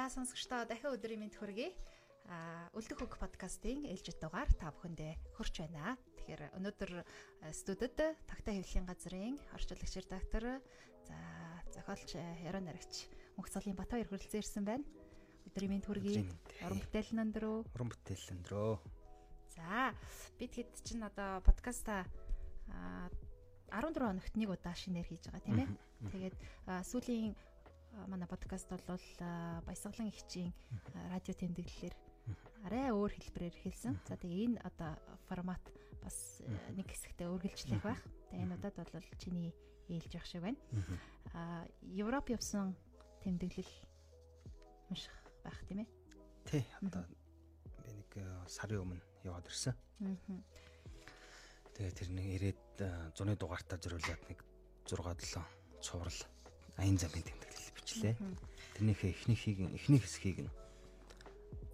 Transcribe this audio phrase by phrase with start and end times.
[0.00, 1.76] За сонсогчдоо дахин өдрийн мэнд хүргэе.
[2.32, 6.00] А Үлдэх үг подкастын ээлжид дугаар та бүхэндээ хүрч байна.
[6.16, 7.04] Тэгэхээр өнөөдөр
[7.52, 10.64] студид Тагтаа хэвлэлийн газрын орчуулагч редактор
[11.04, 11.16] за
[11.76, 14.88] зохиолч Яруу наригч Мөнх цолын Батбаяр хүрэлцэн ирсэн байна.
[15.52, 16.24] Өдрийн мэнд хүргэе.
[16.64, 17.56] Уран бүтээл өндрөө.
[17.68, 18.72] Уран бүтээл өндрөө.
[19.52, 19.92] За
[20.40, 22.08] бид хэд чинь одоо подкаста
[23.68, 25.68] 14 хоногт нэг удаа шинээр хийж байгаа тийм ээ.
[26.08, 26.36] Тэгээд
[26.88, 27.36] сүүлийн
[28.08, 28.82] манай подкаст бол
[29.66, 30.52] баясгалан ихчийн
[31.10, 31.94] радио тэмдэглэлээр
[32.64, 33.98] арай өөр хэлбэрээр хэлсэн.
[34.06, 34.94] За тэгээ энэ одоо
[35.28, 35.62] формат
[36.02, 36.42] бас
[36.76, 38.02] нэг хэсэгтээ үргэлжлэх байх.
[38.30, 39.50] Тэгээ энэ удаад бол чиний
[39.88, 40.60] ээлж явах шиг байна.
[41.34, 42.76] Аа Европ явсан
[43.24, 43.72] тэмдэглэл
[44.90, 45.88] унших байх тийм ээ.
[46.46, 46.64] Тий.
[46.80, 47.04] Одоо
[47.84, 48.10] би нэг
[48.46, 49.74] сарын өмнө яваад ирсэн.
[51.74, 54.44] Тэгээ тэр нэг ирээд зуны дугаартаа зориулаад нэг
[54.84, 55.44] 6 7
[55.80, 56.20] цуврал
[56.76, 57.49] аян замын тэмдэглэл
[57.90, 58.14] бичлээ.
[58.78, 60.52] Тэрнийхээ эхнийхийг эхний хэсгийг нь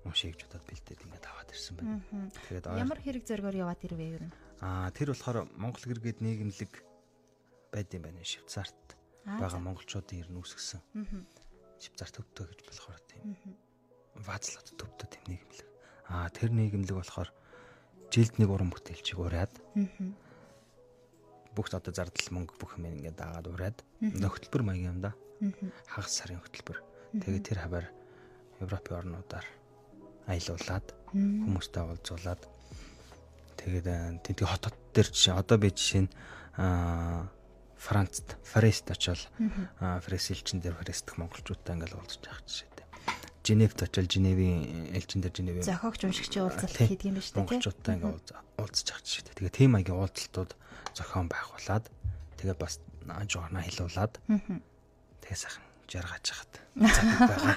[0.06, 2.00] уншиж бодоод бэлдээд ингээд аваад ирсэн байна.
[2.48, 4.30] Тэгээд ямар хэрэг зоргоор яваад ирвэ юу?
[4.62, 6.72] Аа тэр болохоор Монгол гэргээд нийгэмлэг
[7.74, 10.80] байд юм байна Швейцарт байгаа монголчуудын ер нь үүсгэсэн.
[11.82, 13.36] Швейцар төвтэй гэж болохоор тийм.
[14.14, 15.68] Вазлот төвтэй тийм нийгэмлэг.
[16.08, 17.30] Аа тэр нийгэмлэг болохоор
[18.14, 19.52] жилд нэг уран бүтээлчийг ураад
[21.56, 25.12] бүх одоо зардал мөнгө бүх юм ингээд дагаад ураад хөтөлбөр маягийн юм да.
[25.86, 26.78] Хагас сарын хөтөлбөр.
[27.20, 27.86] Тэгээд тэр хавар
[28.60, 29.46] Европын орнуудаар
[30.26, 32.42] аялуулад хүмүүстэй уулзуулад
[33.60, 36.10] тэгээд тэдний хотод дээр жишээ одоо би жишээ нь
[37.76, 39.20] Францд Фрест очил
[39.78, 42.86] Фрест элчин дээр Фрестх монголчуудтай ингээл уулзж явах жишээтэй.
[43.44, 47.40] Женевт очил Женевийн элчин дээр Женевийн зохиогч уншигчийн уулзалт хийдэг юм байна шүү дээ.
[47.44, 49.34] Монголчуудтай ингээл уулзж явах жишээтэй.
[49.36, 50.50] Тэгээ тийм маягийн уулзалтууд
[50.96, 51.84] зохион байгуулад
[52.40, 52.80] тэгээ бас
[53.28, 54.18] жуурна хилуулад
[55.24, 56.52] тэгээ сайхан жаргаж хахад.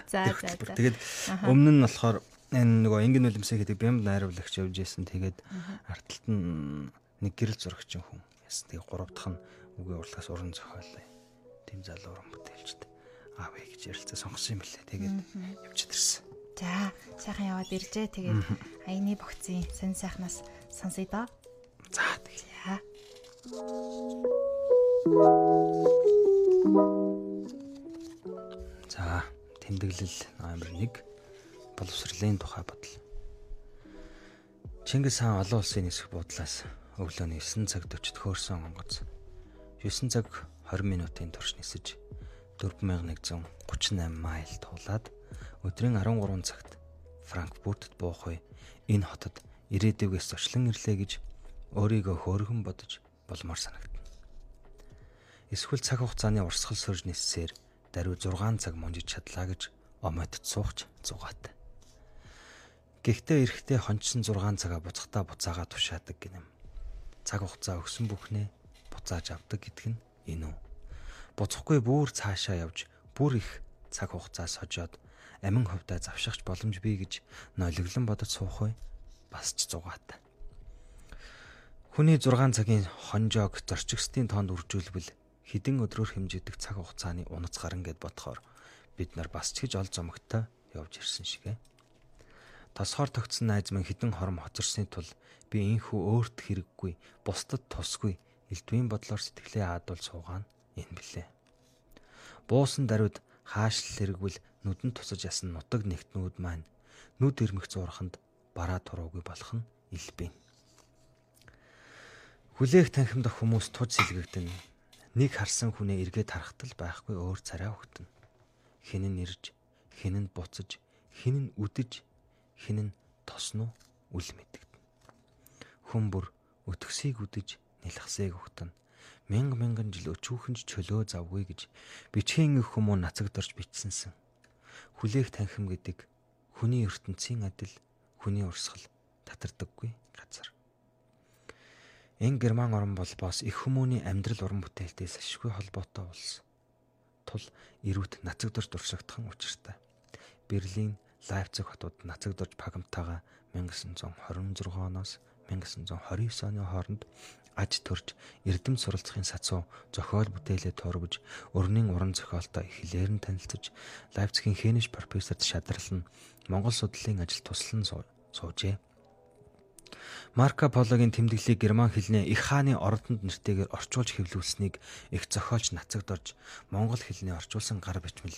[0.08, 0.76] За за за.
[0.78, 0.96] Тэгээд
[1.50, 2.22] өмнө нь болохоор
[2.54, 5.06] энэ нөгөө ингэн үлэмсээ гэдэг бямд найруулагч явж исэн.
[5.10, 5.38] Тэгээд
[5.90, 6.90] арталт нь
[7.22, 8.22] нэг гэрэл зурагчин хүн.
[8.46, 9.42] Яс тэгээ гурав дахь нь
[9.82, 11.04] үгийн урлагаас уран зохиолоо.
[11.66, 12.90] Тим залуу уран бүтээлчтэй.
[13.38, 14.90] Аав ээ гэж ярилцаа сонгосон юм билээ.
[14.90, 15.18] Тэгээд
[15.70, 16.24] явж ирсэн.
[16.58, 18.08] За сайхан яваад иржээ.
[18.10, 18.42] Тэгээд
[18.90, 20.42] аяны богцын сэн сайхнаас
[20.74, 21.26] сонсъё доо.
[21.94, 22.82] За тэгээ.
[25.06, 25.59] За
[29.70, 30.90] тэмдэглэл номер 1
[31.78, 32.96] боловсролын тухай бодол.
[34.82, 36.66] Чингис хаан олон улсын нисэх буудлаас
[36.98, 39.06] өглөө 9 цаг 40-д хөөрсөн онгоц
[39.86, 40.26] 9 цаг
[40.74, 42.02] 20 минутын турш нисэж
[42.58, 45.14] 4138 майл туулаад
[45.62, 46.82] өдрийн 13 цагт
[47.30, 48.42] Франкфуртд буух үе
[48.90, 49.38] энэ хотод
[49.70, 51.12] ирээдүгээс зочлон ирлээ гэж
[51.78, 54.02] өөрийгөө хөөргөн бодож болмоор санагдана.
[55.54, 57.54] Эсвэл цаг хугацааны урсгал сөрж ниссээр
[57.94, 61.54] даруй 6 цаг мунжиж чадлаа гэж омойтд суухч зугаатай.
[63.04, 66.46] Гэхдээ эрэхтэй хончсон 6 цагаа буцахтаа буцаага тушаадаг гинэм.
[67.24, 68.48] Цаг хугацаа өгсөн бүхнээ
[68.92, 70.58] буцааж авдаг гэдг нь энэ үү.
[71.40, 72.86] Буцахгүй бүр цаашаа явж
[73.16, 75.00] бүр их цаг хугацаа сожоод
[75.42, 77.24] амин хувьдаа завшигч боломж бий гэж
[77.56, 78.74] нойлоглон бодож суух бай
[79.32, 80.20] бас ч зугаатай.
[81.96, 85.10] Хүний 6 цагийн хонжоог зорчигчдын тоонд үржүүлбэл
[85.50, 88.40] хідэн өдрөөр хэмжигдэх цаг хугацааны унац гарan гэд бодохоор
[88.94, 90.46] бид нар бас ч гэж ол зомогтой
[90.78, 91.58] явж ирсэн шигэ.
[92.78, 95.10] Тосхоор тогтсон найз минь хідэн хором хоцорсны тул
[95.50, 96.94] би инхүү өөрт хэрэггүй,
[97.26, 98.22] бусдад тусгүй
[98.54, 100.46] элдвийн бодлоор сэтгэлээ аадуул суугаан
[100.78, 101.26] энэ блэ.
[102.46, 106.66] Буусан даруйд хаашлал хэрэгвэл нүдэн тусаж ясан нутаг нэгтнүүд маань
[107.18, 108.22] нүд ирмэх зурханд
[108.54, 109.66] бараа туруугүй болох нь
[109.98, 110.34] илбэн.
[112.58, 114.46] Хүлээх танхимдах хүмүүс туж сэлгэгдэн
[115.18, 118.06] нэг харсан хүнээ эргээд харахтал байхгүй өөр царай өгтөн.
[118.86, 119.54] Хинэн ирж,
[119.98, 120.78] хинэн буцаж,
[121.18, 122.06] хинэн үдэж
[122.60, 122.96] хин нь
[123.26, 123.74] тосноо
[124.14, 124.84] үл мэдэгдэн.
[125.90, 126.30] Хүн бүр
[126.70, 127.58] өтгсийг үдэж
[127.88, 128.70] нэлхсээг өгтөн.
[129.30, 131.70] Мянга мянган жил өчүүхэнж чөлөө завгүй гэж
[132.14, 134.14] бичгийн их хүмүүн нацагдорж бичсэнсэн.
[135.02, 136.06] Хүлээх танхим гэдэг
[136.58, 137.72] хүний ертөнцийн адил
[138.18, 138.84] хүний урсгал
[139.26, 140.50] татардаггүй газар.
[142.20, 146.44] Энэ герман орн бол бас их хүмүүний амьдрал уран бүтээлтээс ашиггүй холбоотой улс.
[147.24, 147.46] тул
[147.88, 149.80] эрүүт нацагдорж дурсагдхан учиртай.
[150.50, 150.98] Берлин,
[151.30, 153.24] Лайпциг хотууд нацагдорж пагамтайгаа
[153.56, 157.08] 1926 оноос 1929 оны хооронд
[157.56, 159.64] аж төрж эрдэм суралцахын сацуу
[159.96, 161.24] зохиол бүтээлээ турвж
[161.56, 163.72] өрнийн уран зохиолтой эхлээр нь танилцж
[164.16, 166.08] Лайпцигийн Хэниш профессорт шадрал нь
[166.52, 168.76] Монгол судлалын ажил туслан суужээ.
[170.36, 174.80] Марко Пологийн тэмдэглэлийг герман хэлний их хааны ордонд нэртэйгээр орчуулж хэвлүүлсэнийг
[175.16, 176.38] их зохиолч нацагдорж
[176.70, 178.38] монгол хэлний орчуулсан гар бичмэл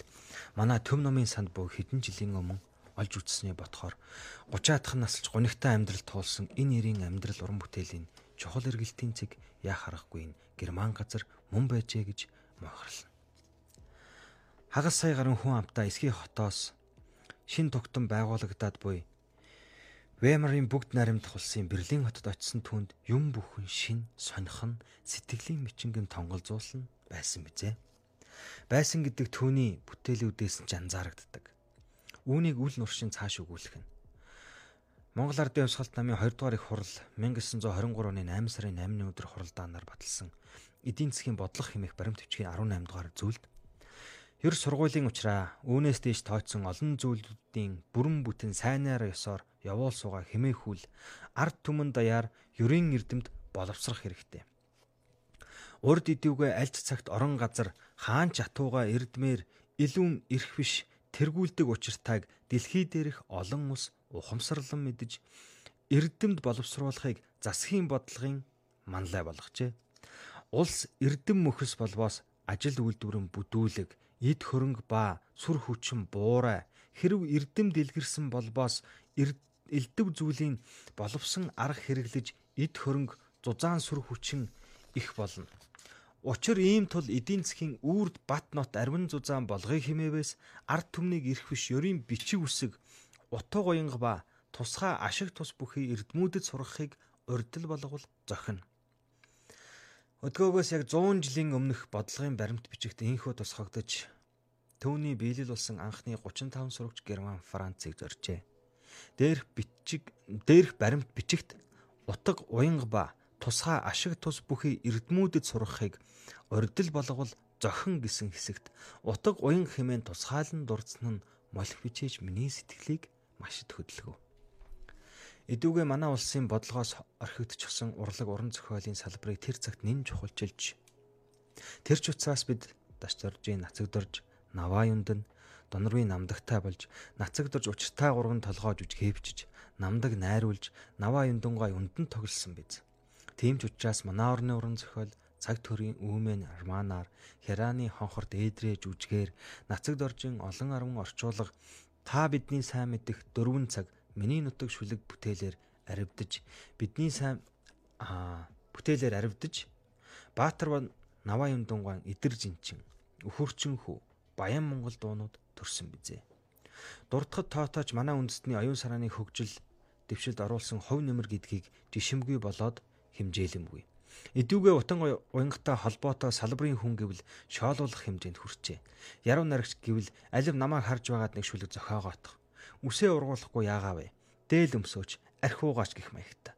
[0.56, 2.60] манай төв номын санд буй хэдэн жилийн өмнө
[2.96, 3.96] олж үзснээ ботхоор
[4.52, 8.06] 30-аадхан насч гунигтай амьдрал туулсан энэ нэрийн амьдрал уран бүтээлийн
[8.40, 12.20] чухал эргэлтийн цэг яах аргагүй нь герман газар мөн байжээ гэж
[12.62, 13.10] мохорлоо.
[14.72, 16.74] Хагас сая гаруй хүн амтаа эсхий хотоос
[17.46, 19.04] шин тогтон байгуулагдаад буй
[20.22, 26.86] Вэмерийн бүгд наримдах улсын Берлин хотод очисон түнд юм бүхэн шин сонихон сэтгэлийн мичингэн тонголзуулсан
[27.10, 27.74] байсан бизээ.
[28.70, 31.50] Байсан гэдэг түүний бүтээлүүдээс ч анзаарагддаг.
[32.30, 33.90] Үүнийг үл нуршин цааш өгүүлэх нь.
[35.18, 39.90] Монгол Ардын Хувьсгалт намын 2 дугаар их хурал 1923 оны 8 сарын 8-ны өдөр хуралдаанаар
[39.90, 40.30] баталсан
[40.86, 43.44] эдийн засгийн бодлого хэмээх баримт бичгийн 18 дугаар зүйлд
[44.42, 50.82] Ер сургуулийн учраас үүнээс дээш тооцсон олон зүйлүүдийн бүрэн бүтэн сайнаар ёсоор явуул суугаа хэмээхүүл
[51.38, 54.42] ард түмэн даяар ерийн эрдэмт боловсрох хэрэгтэй.
[55.86, 59.46] Урд идэвгүй альч цагт орон газар хаан ч атууга эрдмээр
[59.78, 65.22] илүүн эрх биш тэргүүлдэг учиртайг дэлхий дээрх олон ус ухамсарлан мэдж
[65.94, 68.42] эрдэмд боловсруулахыг засгийн бодлогын
[68.90, 69.70] манлай болгожээ.
[70.50, 73.90] Улс эрдэм мөхөс болбоос ажил үйлдвэрэн бүдүүлэг
[74.22, 76.62] эд хөрөнгө ба сүр хүчин буурай
[77.00, 78.76] хэрв эрдэм дэлгэрсэн болбоос
[79.18, 80.56] элдв зүйлийн
[81.00, 82.28] боловсон арга хэрэглэж
[82.64, 84.42] эд хөрөнгө зузаан сүр хүчин
[85.00, 85.48] их болно.
[86.22, 90.38] Учир ийм тул эдийн засгийн үрд бат нот арвин зузаан болгоё химээвээс
[90.74, 92.78] ард түмнийг ирэх биш ёрийн бичиг үсэг
[93.34, 94.14] утга уянга ба
[94.54, 96.92] тусгай ашиг тус бүхий эрдмүүдэд сургахыг
[97.26, 98.62] урдл болгол зохино.
[100.22, 104.06] Өдгөөгөөс яг 100 жилийн өмнөх бодлогын баримт бичигт инхүү тусгагдж
[104.78, 108.46] төвний биелэл болсон анхны 35 сурагч Герман Францыг зоржээ.
[109.18, 110.14] Дээрх бичиг
[110.46, 111.58] дээрх баримт бичигт
[112.06, 113.04] утга уянга ба
[113.42, 115.98] тусгай ашиг тус бүхий эрдмүүдэд сургахыг
[116.54, 118.70] урдл болгол зохин гэсэн хэсэгт
[119.02, 123.10] утга уянга хэмээн тусгаалan дурдсан нь молих бичээж миний сэтгэлийг
[123.42, 124.22] маш их хөдөлгөв.
[125.52, 130.80] Эдүүгээ манай улсын бодлогоос орхигдчихсан урлаг уран зохиолын салбарыг тэр цагт нэн чухалчилж
[131.84, 132.72] тэр ч утсаас бид
[133.04, 134.24] дашчоржийн нацагдорж
[134.56, 135.28] наваа юндэн
[135.68, 136.88] донорвын намдагтай болж
[137.20, 140.72] нацагдорж учиртай гурван толгоож үж хэвчиж намдаг найруулж
[141.04, 142.80] наваа юндангой ундан тоглосон биз.
[143.36, 145.12] Тийм ч учраас манай орны уран зохиол
[145.44, 147.12] цаг төрийн үүмэн арманаар
[147.44, 149.30] хераны хонхорт ээдрэж үжгээр
[149.68, 151.52] нацагдоржийн олон арван орчуулга
[152.08, 155.56] та бидний сайн мэдих дөрвөн цаг миний нутаг шүлэг бүтээлээр
[155.92, 156.42] аривдж
[156.80, 157.40] бидний сайн
[158.00, 159.68] аа бүтээлээр аривдж
[160.36, 160.90] Баатар
[161.24, 162.82] Наваа юм дунган идэр жинчин
[163.22, 164.02] өхөрчин хүү
[164.38, 166.18] Баян Монгол дуунууд төрсөн бизээ.
[167.14, 169.54] Дурдхад тоотооч манай үндэстний оюун санааны хөгжил
[170.10, 172.82] дэвшилд оруулсан хов нэмэр гэдгийг жишимгүй болоод
[173.14, 173.86] химжээлэмгүй.
[174.34, 174.98] Эдүүгээ утан
[175.30, 178.82] уянгатай холбоотой салбарын хүн гэвэл шоолуулах хэмжээнд хүрчээ.
[179.30, 182.41] Яруу нарагч гэвэл алив намайг харж байгаад нэг шүлэг зохиогоотох
[182.82, 184.08] үсээ ургуулахгүй яагаа вэ?
[184.50, 186.56] Дээл өмсөөч, архиугаач гих маягтай.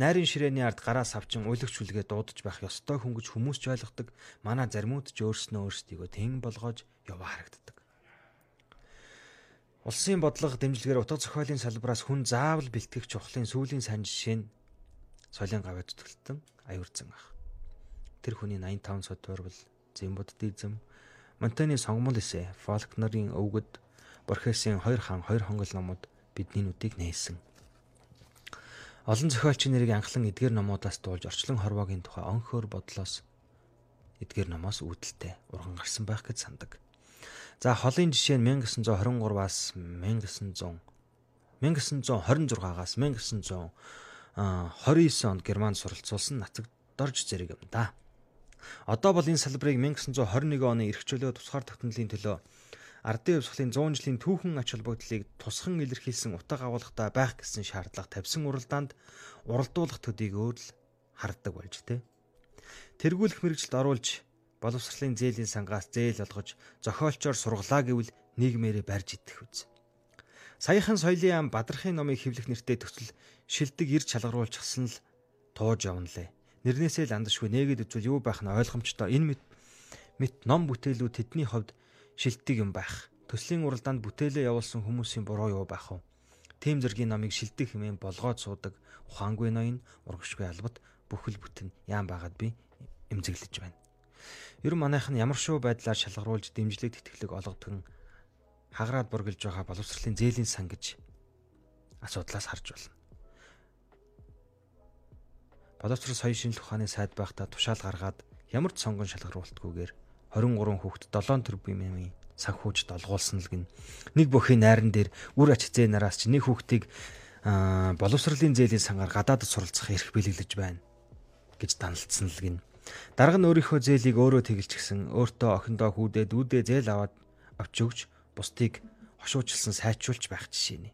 [0.00, 4.08] Найрын ширээний ард гараас авчин уйлагч хүлгээ дуудаж байх ёстой хүн гэж хүмүүс ч ойлгодог.
[4.40, 7.76] Манай заримуд ч өөрснөө өөрсдийгөө тэн болгож яваа харагддаг.
[9.84, 14.48] Улсын бодлого дэмжлэгээр утга зохиолын салбараас хүн заавал бэлтгэх чухлын сүүлийн сайн жишээ нь
[15.34, 16.38] солийн гавьяа зүтгэлтэн
[16.70, 17.34] аюурзан ах.
[18.22, 19.58] Тэр хүний 85 сод турвал
[19.98, 20.78] зэм буддизм,
[21.42, 23.81] Монтаны сонгомол эсэ, Фолкнерийн өвгөд
[24.26, 27.36] Борхесын хоёр хаан хоёр хонгол номууд бидний нүдийг нээсэн.
[29.06, 33.26] Олон зохиолчийн нэрийг анхлан эдгээр номуудаас дуулж орчлон хорвоогийн тухай онхоор бодлоос
[34.22, 36.78] эдгээр номоос үүдэлтэй урган гарсан байх гэж сандаг.
[37.58, 40.78] За холын жишээ нь 1923-аас 1900
[41.62, 46.66] 1926-аас 1929 онд Германд суралцуулсан нацаг
[46.98, 47.90] дорж зэрэг юм да.
[48.86, 52.38] Одоо бол энэ салбарыг 1921 оны эрх чөлөө тусгаар тогтнолын төлөө
[53.02, 58.46] ардын хувьсгалын 100 жилийн түүхэн ач холбогдлыг тусхан илэрхийлсэн утга агуулгатай байх гэсэн шаардлага тавьсан
[58.46, 58.94] уралдаанд
[59.50, 60.68] уралдуулах төдийг өөр л
[61.18, 61.98] харддаг болж тэ.
[63.02, 64.22] Тэргүүлэх мэрэгчлд оруулж
[64.62, 69.66] боловсролын зээлийн сангаас зээл олгож зохиолчоор сургалаа гэвэл нийгмээрээ барьж идэх үз.
[70.62, 73.10] Саяхан соёлын ам бадрахын номыг хэвлэх нэртэй төсөл
[73.50, 75.02] шилдэг ирж шалгаруулчихсан л
[75.58, 76.30] тууж явна лээ.
[76.62, 79.10] Нэрнээсээ л андашгүй нээгээд үзвэл юу байх нь ойлгомжтой.
[79.10, 79.34] Энэ
[80.22, 81.74] мэт ном бүтээлүүд тэдний хувьд
[82.22, 83.10] шилдэг юм байх.
[83.26, 85.98] Төслийн уралдаанд бүтээлээ явуулсан хүмүүсийн буруу юу байх вэ?
[86.62, 88.78] Тим зэргийн номыг шилдэг хэмээн болгоод суудаг
[89.10, 90.78] ухаангүй ноён урагшгүй албат
[91.10, 92.54] бүхэл бүтэн яам байгаад би
[93.10, 93.74] эмзэглэж байна.
[94.62, 97.82] Ер нь манайх нь ямар шоу байдлаар шалгаруулж дэмжлэг тэтгэлэг олгодгон
[98.70, 100.94] хагараад бүргэлж байгаа боловсролын зээлийн сан гэж
[102.06, 102.94] асуудлаас харж байна.
[105.82, 108.22] Боловсрол соёлын шинжилх ухааны сайд байхдаа тушаал гаргаад
[108.54, 109.90] ямар ч сонгон шалгаруултгүйгээр
[110.34, 113.64] 23 хүүхэд 7 тэрбумын санхүүж долгуулсан л гин.
[114.16, 116.88] Нэг бүхийн найран дээр үр ач зээ нараас ч нэг хүүхдийг
[117.44, 120.80] боловсролын зээлийн сангаар гадаадд суралцах эрх бэлэглэж байна
[121.60, 122.56] гэж даналдсан л гин.
[123.14, 127.14] Дарга нь өөрийнхөө зээлийг өөрөө тэгэлж гисэн өөртөө охиндоо хүүдээ дүүдээ зээл аваад
[127.62, 127.98] авч өгч
[128.34, 128.82] бусдыг
[129.22, 130.90] хошуучилсан сайжруулж байх жишээ нэ.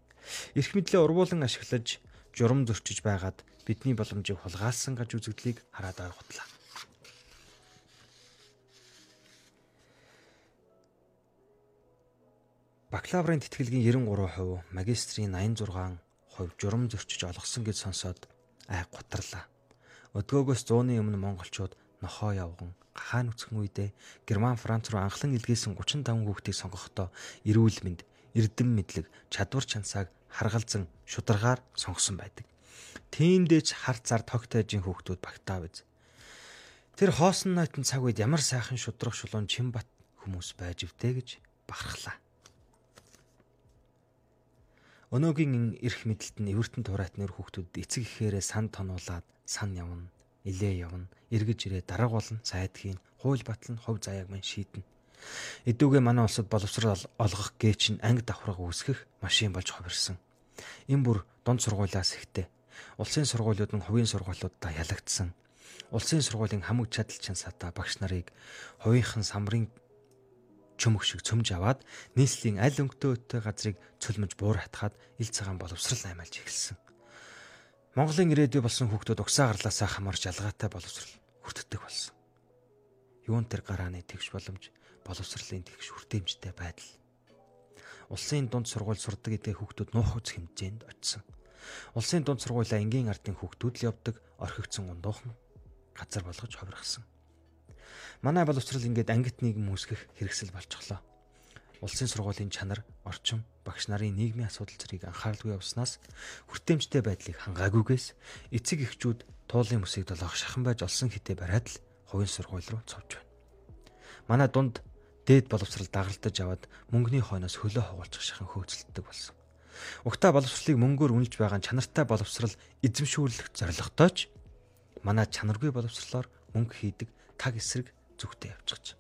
[0.59, 2.01] Эрх мэдлээ ургуулan ашиглаж
[2.37, 6.58] журам зөрчиж байгаад бидний боломжийг хулгайлсан гаж үзэгдлийг хараад ойрготлаа.
[12.89, 16.01] Бакалаврын тэтгэлгийн 93%, магистрийн 86%
[16.57, 18.33] журам зөрчиж олгосон гэж сонсоод
[18.65, 19.45] ай гутарлаа.
[20.17, 23.93] Өдгөөгөөс 100-ны өмнө монголчууд нохоо явган гахаан үцхэн үедээ
[24.25, 27.13] Герман Франц руу анхлан илгээсэн 35 хүүхдийг сонгохдоо
[27.45, 32.49] эрүүл мэнд, эрдэм мэдлэг, чадвар чансааг харгалзан шударгаар сонгосон байдаг.
[33.13, 35.85] Тиймдээч хар зар тогтойжийн хүүхдүүд багтаа биз.
[36.97, 39.85] Тэр хоосон нойтон цаг үед ямар сайхан шудрах шулуун Чимбат
[40.25, 41.29] хүмүүс байж втэ гэж
[41.69, 42.17] бахархлаа.
[45.09, 50.13] Өнөөгийн эрх мэдэлт нь эвэртэн тураатнэр хүүхдүүд эцэг ихээрээ сан тонуулаад сан явна,
[50.45, 54.85] илээ явна, эргэж ирээ дараагуулна, сайдхийн, хууль батлан, хувь заяаг мань шийднэ.
[55.65, 60.21] Эдүүгээ манай улсад боловсрол олгох гээч нь анги давхраг үүсгэх машин болж хувирсан.
[60.93, 62.47] Энэ бүр дунд сургуулиас ихтэй
[62.99, 65.35] улсын сургуулиуд нь хувийн сургуулиудаа ялагдсан.
[65.95, 68.27] Улсын сургуулийн хамаг чадал чансаатай багш нарыг
[68.83, 69.71] хувийнхан самрын
[70.79, 71.83] чөмөх шиг цөмж аваад
[72.15, 76.79] нийслэлийн аль өнгөтэй газрыг цөлмөж буур хатгаад ил цагаан боловсрал аймалж эхэлсэн.
[77.99, 82.15] Монголын ирээдүй болсон хүүхдүүд угсаа гарлаасаа хамаарч ялгаатай боловсрал хүртдэг болсон.
[83.27, 84.71] Юун тэр гарааны тэгш боломж
[85.03, 86.93] боловсролын тэгш хүртээмжтэй байдал.
[88.09, 91.27] Улсын дунд сургууль сурдаг эдгээр хүүхдүүд нуух үз хэмжээнд очисон.
[91.99, 95.35] Улсын дунд сургуулиа энгийн ардын хүүхдүүд л явдаг орхигдсон ундуухан
[95.93, 97.05] газар болгож хувиргасан.
[98.23, 100.99] Манай боловсрал ингээд ангит нийгэм үүсгэх хэрэгсэл болчихлоо.
[101.79, 106.03] Улсын сургуулийн чанар, орчин, багш нарын нийгмийн асуудал зэрэг анхааралгүй явснаас
[106.51, 108.19] хүртээмжтэй байдлыг хангаагүйгээс
[108.51, 111.79] эцэг эхчүүд туулын мөсийг долоох шахан байж олсон хитэ бариад л
[112.11, 113.31] хувийн сургууль руу цовж байна.
[114.27, 114.83] Манай дунд
[115.23, 119.39] дээд боловсрал дагалдаж аваад мөнгөний хойноос хөлөө хугалчих шахан хөөцөлддөг болсон.
[120.03, 122.51] Угтаа боловсролыг мөнгөөр үнэлж байгаа чанартай боловсрал
[122.83, 124.19] эзэмшүүлэх зорилготой ч
[125.07, 127.09] манай чанаргүй боловсрлоор мөнгө хийдэг
[127.39, 128.99] таг эсрэг зүгтээ явчихж.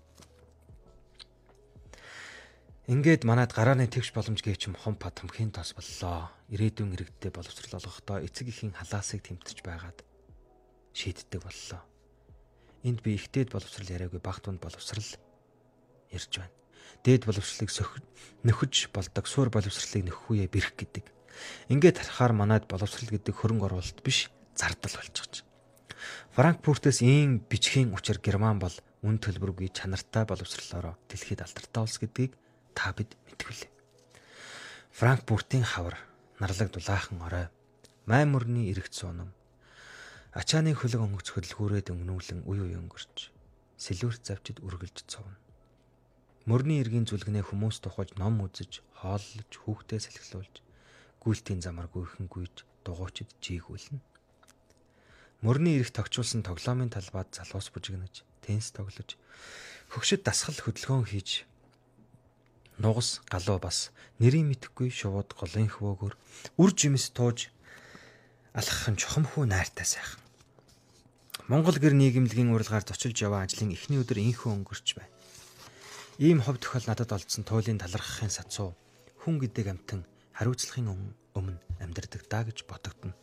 [2.88, 6.32] Ингээд манад гарааны тэгш боломж гээчм хом пад хамхийн тос боллоо.
[6.48, 10.00] Ирээдүйн иргэдтэй боловсрал олгохдоо эцэг ихийн халаасыг тэмтэж байгаад
[10.96, 11.84] шийддэг боллоо.
[12.88, 15.04] Энд би ихтэйд боловсрал яриагүй багт тунд боловсрал
[16.08, 16.56] ярьж байна
[17.04, 17.70] дээд боловсролыг
[18.44, 21.04] нөхөж болдог суур боловсролыг нөхөх үе бэрх гэдэг.
[21.70, 25.46] Ингээд харахаар манайд боловсрол гэдэг хөрөнгө оруулалт биш зардал болчихж.
[26.34, 28.74] Франкфуртээс ийм бичгийн учир Герман бол
[29.06, 32.34] үн төлбөргүй чанартай боловсрлороо дэлхийд алдартай улс гэдгийг
[32.74, 33.70] та бид мэдгүлээ.
[34.98, 35.96] Франкфуртын хавар,
[36.42, 37.46] нарлаг дулаахан орой,
[38.10, 39.30] майн мөрний эрэгт суунам,
[40.34, 43.30] ачааны хөлөг онгоц хөдөлгүүрээд өнгнүүлэн уй уй өнгөрч,
[43.78, 45.38] сэлүүрт завчид үргэлж цовно.
[46.48, 50.54] Мөрний эргийн зүлгэнээ хүмүүс тухаж ном үзэж, хооллож, хүүхдээ салхилуулж,
[51.22, 54.00] гүйлтийн замаар гүйхэн гүйж, дугуйчид жийгүүлнэ.
[55.44, 59.20] Мөрний эрх тогтчулсан тоглоомын талбайд залуус бужигнаж, теннис тоглож,
[59.92, 61.44] хөгшөд дасгал хөдөлгөөн хийж,
[62.80, 66.14] нугас, галуу бас нэрийн мэдхгүй шувууд голын хөвөөгөр
[66.56, 67.52] үр жимс тууж
[68.56, 70.22] алхах нь чухамхүү найртай сайхан.
[71.48, 75.12] Монгол гэр нийгэмлэгийн урилгаар зочилж яваа ажлын эхний өдөр инхүү өнгөрч байна.
[76.18, 78.74] Ийм хов тохиол надад олдсон туйлын талархахын сацуу
[79.22, 80.00] хүн гэдэг амтан
[80.34, 80.92] хариуцлагын
[81.38, 83.14] өмнө амьдардаг даа гэж ботогдно.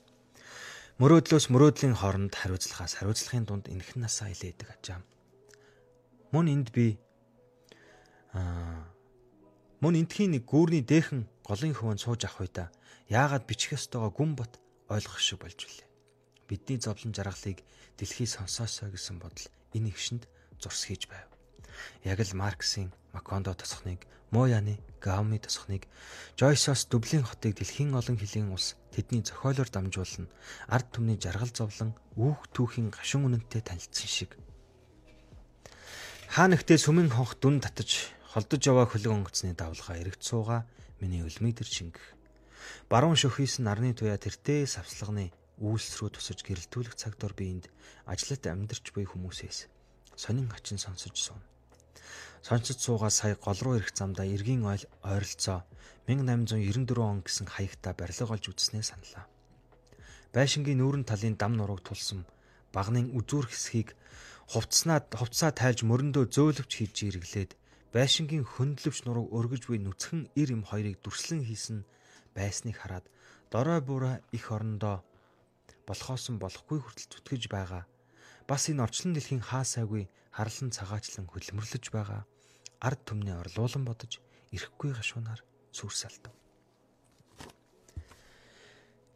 [0.98, 5.04] Мөрөөдлөөс мөрөөдлийн хооронд хариуцлагаас хариуцлагын дунд энхэн насаа илээдэг ажаам.
[6.36, 7.00] Мөн энд би
[8.36, 8.92] аа
[9.80, 12.68] мөн эндхийн нэг гүүрний дээхэн голын хөвөнд сууж авах үедээ
[13.08, 14.60] яагаад бичих ёстойгоо гүн бот
[14.92, 15.88] ойлгох шиг болж билээ.
[16.52, 17.64] Бидний зовлон жаргалыг
[17.96, 19.48] дэлхий сонсоосоо гэсэн бодол
[19.80, 20.28] энэ өвшөнд
[20.60, 21.32] зурс хийж байв.
[22.04, 24.04] Яг л Марксийн Макондо тосхныг,
[24.36, 25.88] Мояны Гауми тосхныг,
[26.36, 30.28] Жойсоос Дублин хотыг дэлхийн олон хилийн улс тэдний зохиолоор дамжуулна.
[30.68, 34.36] Ард түмний жаргал зовлон, үүх түүхийн гашуун үнэнтэй танилцсан шиг.
[36.36, 40.68] Хаа нэгтээ сүмэн хонх дүн татаж холдож яваа хөлөг онгоцны давлгаа эргэж сууга
[41.00, 42.04] миний өлмийг төр шингэх.
[42.92, 45.32] Баруун шөхийс нарны туяа тэртээ савслагны
[45.64, 47.72] үйлс рүү тусаж гэрэлтүүлэх цаг дор биеинд
[48.04, 49.72] ажиллат амьдарч буй хүмүүсээс
[50.20, 51.40] сонин хачин сонсож суун.
[52.44, 55.64] Сонсож суугаа сая гол руу ирэх замдаа эргийн ойл ойролцоо
[56.12, 59.24] 1894 он гэсэн хаягта барилга олж үзснээ саналаа.
[60.36, 62.28] Байшингийн нүүрэн талын дам нурууг тулсан
[62.76, 63.96] багнын үзүүр хэсгийг
[64.52, 67.52] хувцснаа хувцсаа тайлж мөрөндөө зөөлөвч хийж ирэглээд
[67.96, 71.82] байшингийн хөндлөвч нурууг өргөж буй нүцгэн ир юм хоёрыг дүрслэн хийсэн
[72.38, 73.06] байсныг хараад
[73.50, 75.02] дорой бураа их орондоо
[75.90, 77.84] болохоосон болохгүй хүртэл зүтгэж байгаа.
[78.46, 82.22] Бас энэ орчлон дэлхийн хаасаагүй харлан цагаачлан хөлмөрлөж байгаа.
[82.86, 84.22] Ард түмний орлуулан бодож
[84.54, 85.42] ирэхгүй гашуунаар
[85.74, 86.34] сүрсэлдэв.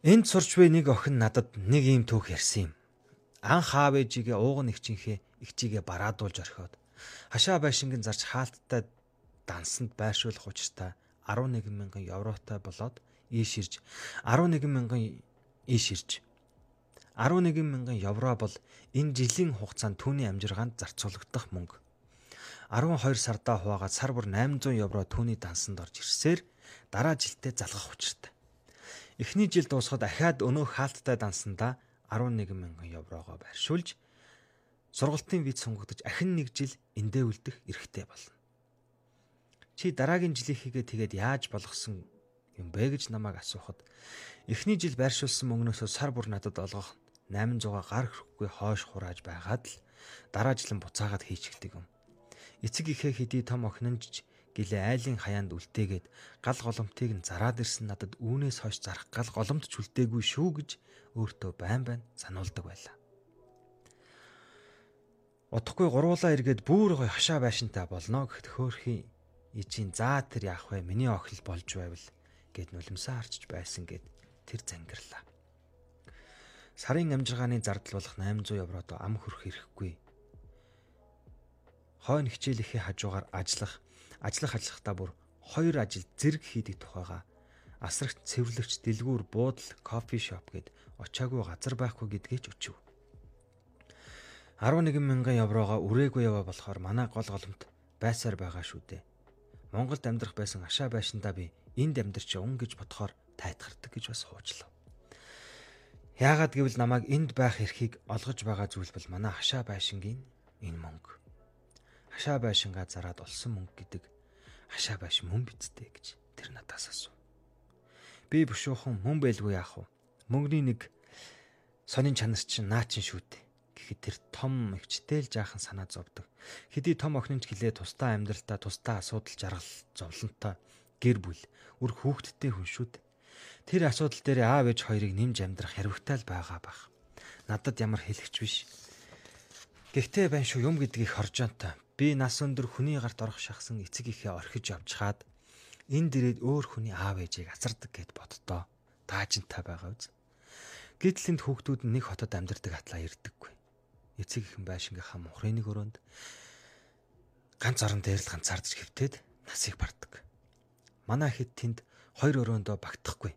[0.02, 2.79] Энд сурч буй нэг охин надад нэг ийм түүх ярьсан юм
[3.42, 6.72] анх аав ээжигээ ууган нэгчинхээ ихчигээ бараадуулж орхиод
[7.32, 8.84] хашаа байшингийн зарж хаалттай
[9.48, 10.92] дансанд байршуулах учиртай
[11.26, 13.80] 11 мянган евротой болоод ийш ирж
[14.24, 15.00] 11 мянган
[15.66, 16.20] ийш ирж
[17.16, 18.54] 11 мянган евро бол
[18.96, 21.76] энэ жилийн хугацаанд түүний амжиргаанд зарцуулагдах мөнгө.
[22.72, 26.40] 12 сардаа хуваагаад сар бүр 800 евро түүний дансанд орж ирсээр
[26.88, 28.32] дараа жилдээ залгах учиртай.
[29.20, 31.76] Эхний жил дуусахад ахаад өнөө хаалттай дансандаа
[32.10, 33.94] 11 мянган еврогоо байршуулж
[34.92, 38.34] сургалтын виз сонгогдож ахин нэг жил эндээ үлдэх эрхтэй болно.
[39.78, 42.02] Чи дараагийн жилийнхийгээ тэгээд яаж болгосон
[42.58, 43.78] юм бэ гэж намайг асуухад
[44.50, 46.98] эхний жил байршуулсан мөнгнөөсөө сар бүр надад олгох
[47.30, 49.76] 800 гар хөрөхгүй хойш хурааж байгаад л
[50.34, 51.86] дараа жилэн буцаагаад хийчихдэг юм.
[52.66, 54.26] Эцэг ихээ хэдий том охинонж
[54.60, 56.06] гэлээ айлын хаяанд үлдээгээд
[56.44, 60.70] гал голомтыг нь зараад ирсэн надад үүнээс хойш зарах гал голомт ч үлдээгүй шүү гэж
[61.16, 62.96] өөртөө байн байн сануулдаг байлаа.
[65.50, 69.02] Утгагүй гуруулаа эргээд бүр гой хашаа байшинтай болно гэхэд хөөрхийн
[69.58, 72.06] ичийн заа тэр яах вэ миний охил болж байвал
[72.54, 74.04] гэд нулимсаа харчж байсан гэд
[74.46, 75.26] тэр зангирлаа.
[76.78, 79.98] Сарын амжиргааны зардал болох 800 еврото ам хөрөх ирэхгүй.
[82.06, 83.82] Хойно хичээлийнхээ хажуугаар ажиллах,
[84.20, 87.24] ажиллах ажиллахдаа бүр хоёр ажил зэрэг хийдэг тухайга
[87.80, 90.68] асрагт цэвэрлэгч дэлгүүр буудал кофе шоп гэд
[91.00, 92.76] очаагүй газар байхгүй гэдгээ ч өчөв.
[94.60, 97.64] 11 мянган еврогоо үрээгүй яваа болохоор манай гол голомт
[97.96, 99.02] байсаар байгаа шүү дээ.
[99.72, 101.48] Монголд амьдрах байсан ашаа байшиндаа би
[101.80, 104.68] энд амьдарч явна гэж бодохоор тайтгардаг гэж бас хуучлаа.
[106.20, 110.20] Яагаад гэвэл намайг энд байх эрхийг олгож байгаа зүйл бол манай хашаа байшингийн
[110.60, 111.19] энэ мөнгө.
[112.20, 114.04] Хашаа байшингаа зараад олсон мөнгө гэдэг
[114.68, 117.16] хашаа байшин мөн бидтэй гэж тэр надаас асуув.
[118.28, 119.88] Би бушуухан мөн байлгүй яах вэ?
[120.28, 120.92] Мөнгөний нэг
[121.88, 123.40] сонин чанар чинь наа чин шүү дээ.
[123.72, 126.28] Гэхэд тэр том өвчтэй л жаахан санаа зовдөг.
[126.68, 130.60] Хэдий том охинч гэлээ тусдаа амьдралтаа тусдаа асуудал жаргал зовлонтой
[131.00, 131.40] гэр бүл
[131.80, 133.04] үр хүүхэдтэй хүн шүү дээ.
[133.64, 136.92] Тэр асуудал дээр аав ээж хоёрыг нэмж амьдрах хариугтай л байгаа бах.
[137.48, 138.68] Надад ямар хэлэгч биш.
[139.96, 141.72] Гэхдээ байна шүү юм гэдгийг хоржоонтой.
[142.00, 145.20] Би нас өндөр хүний гарт орох шахсан эцэг ихээ орхиж явж хаад
[145.92, 148.64] энд ирээд өөр хүний аав ээжийг асардаг гэд боддоо.
[149.04, 150.08] Таажинтай байгаа үз.
[150.96, 153.52] Гэтэл энд хүүхдүүд нэг хотод амьдардаг атлаа ирдэггүй.
[154.16, 156.00] Эцэг ихэн байшингийнхаа мухрын нэг өрөөнд
[157.60, 160.24] ганц орон дээр л ганцаардж хөвтөд насыг бардаг.
[161.04, 161.78] Манай хэд тэнд
[162.16, 163.36] хоёр өрөөндөө багтахгүй.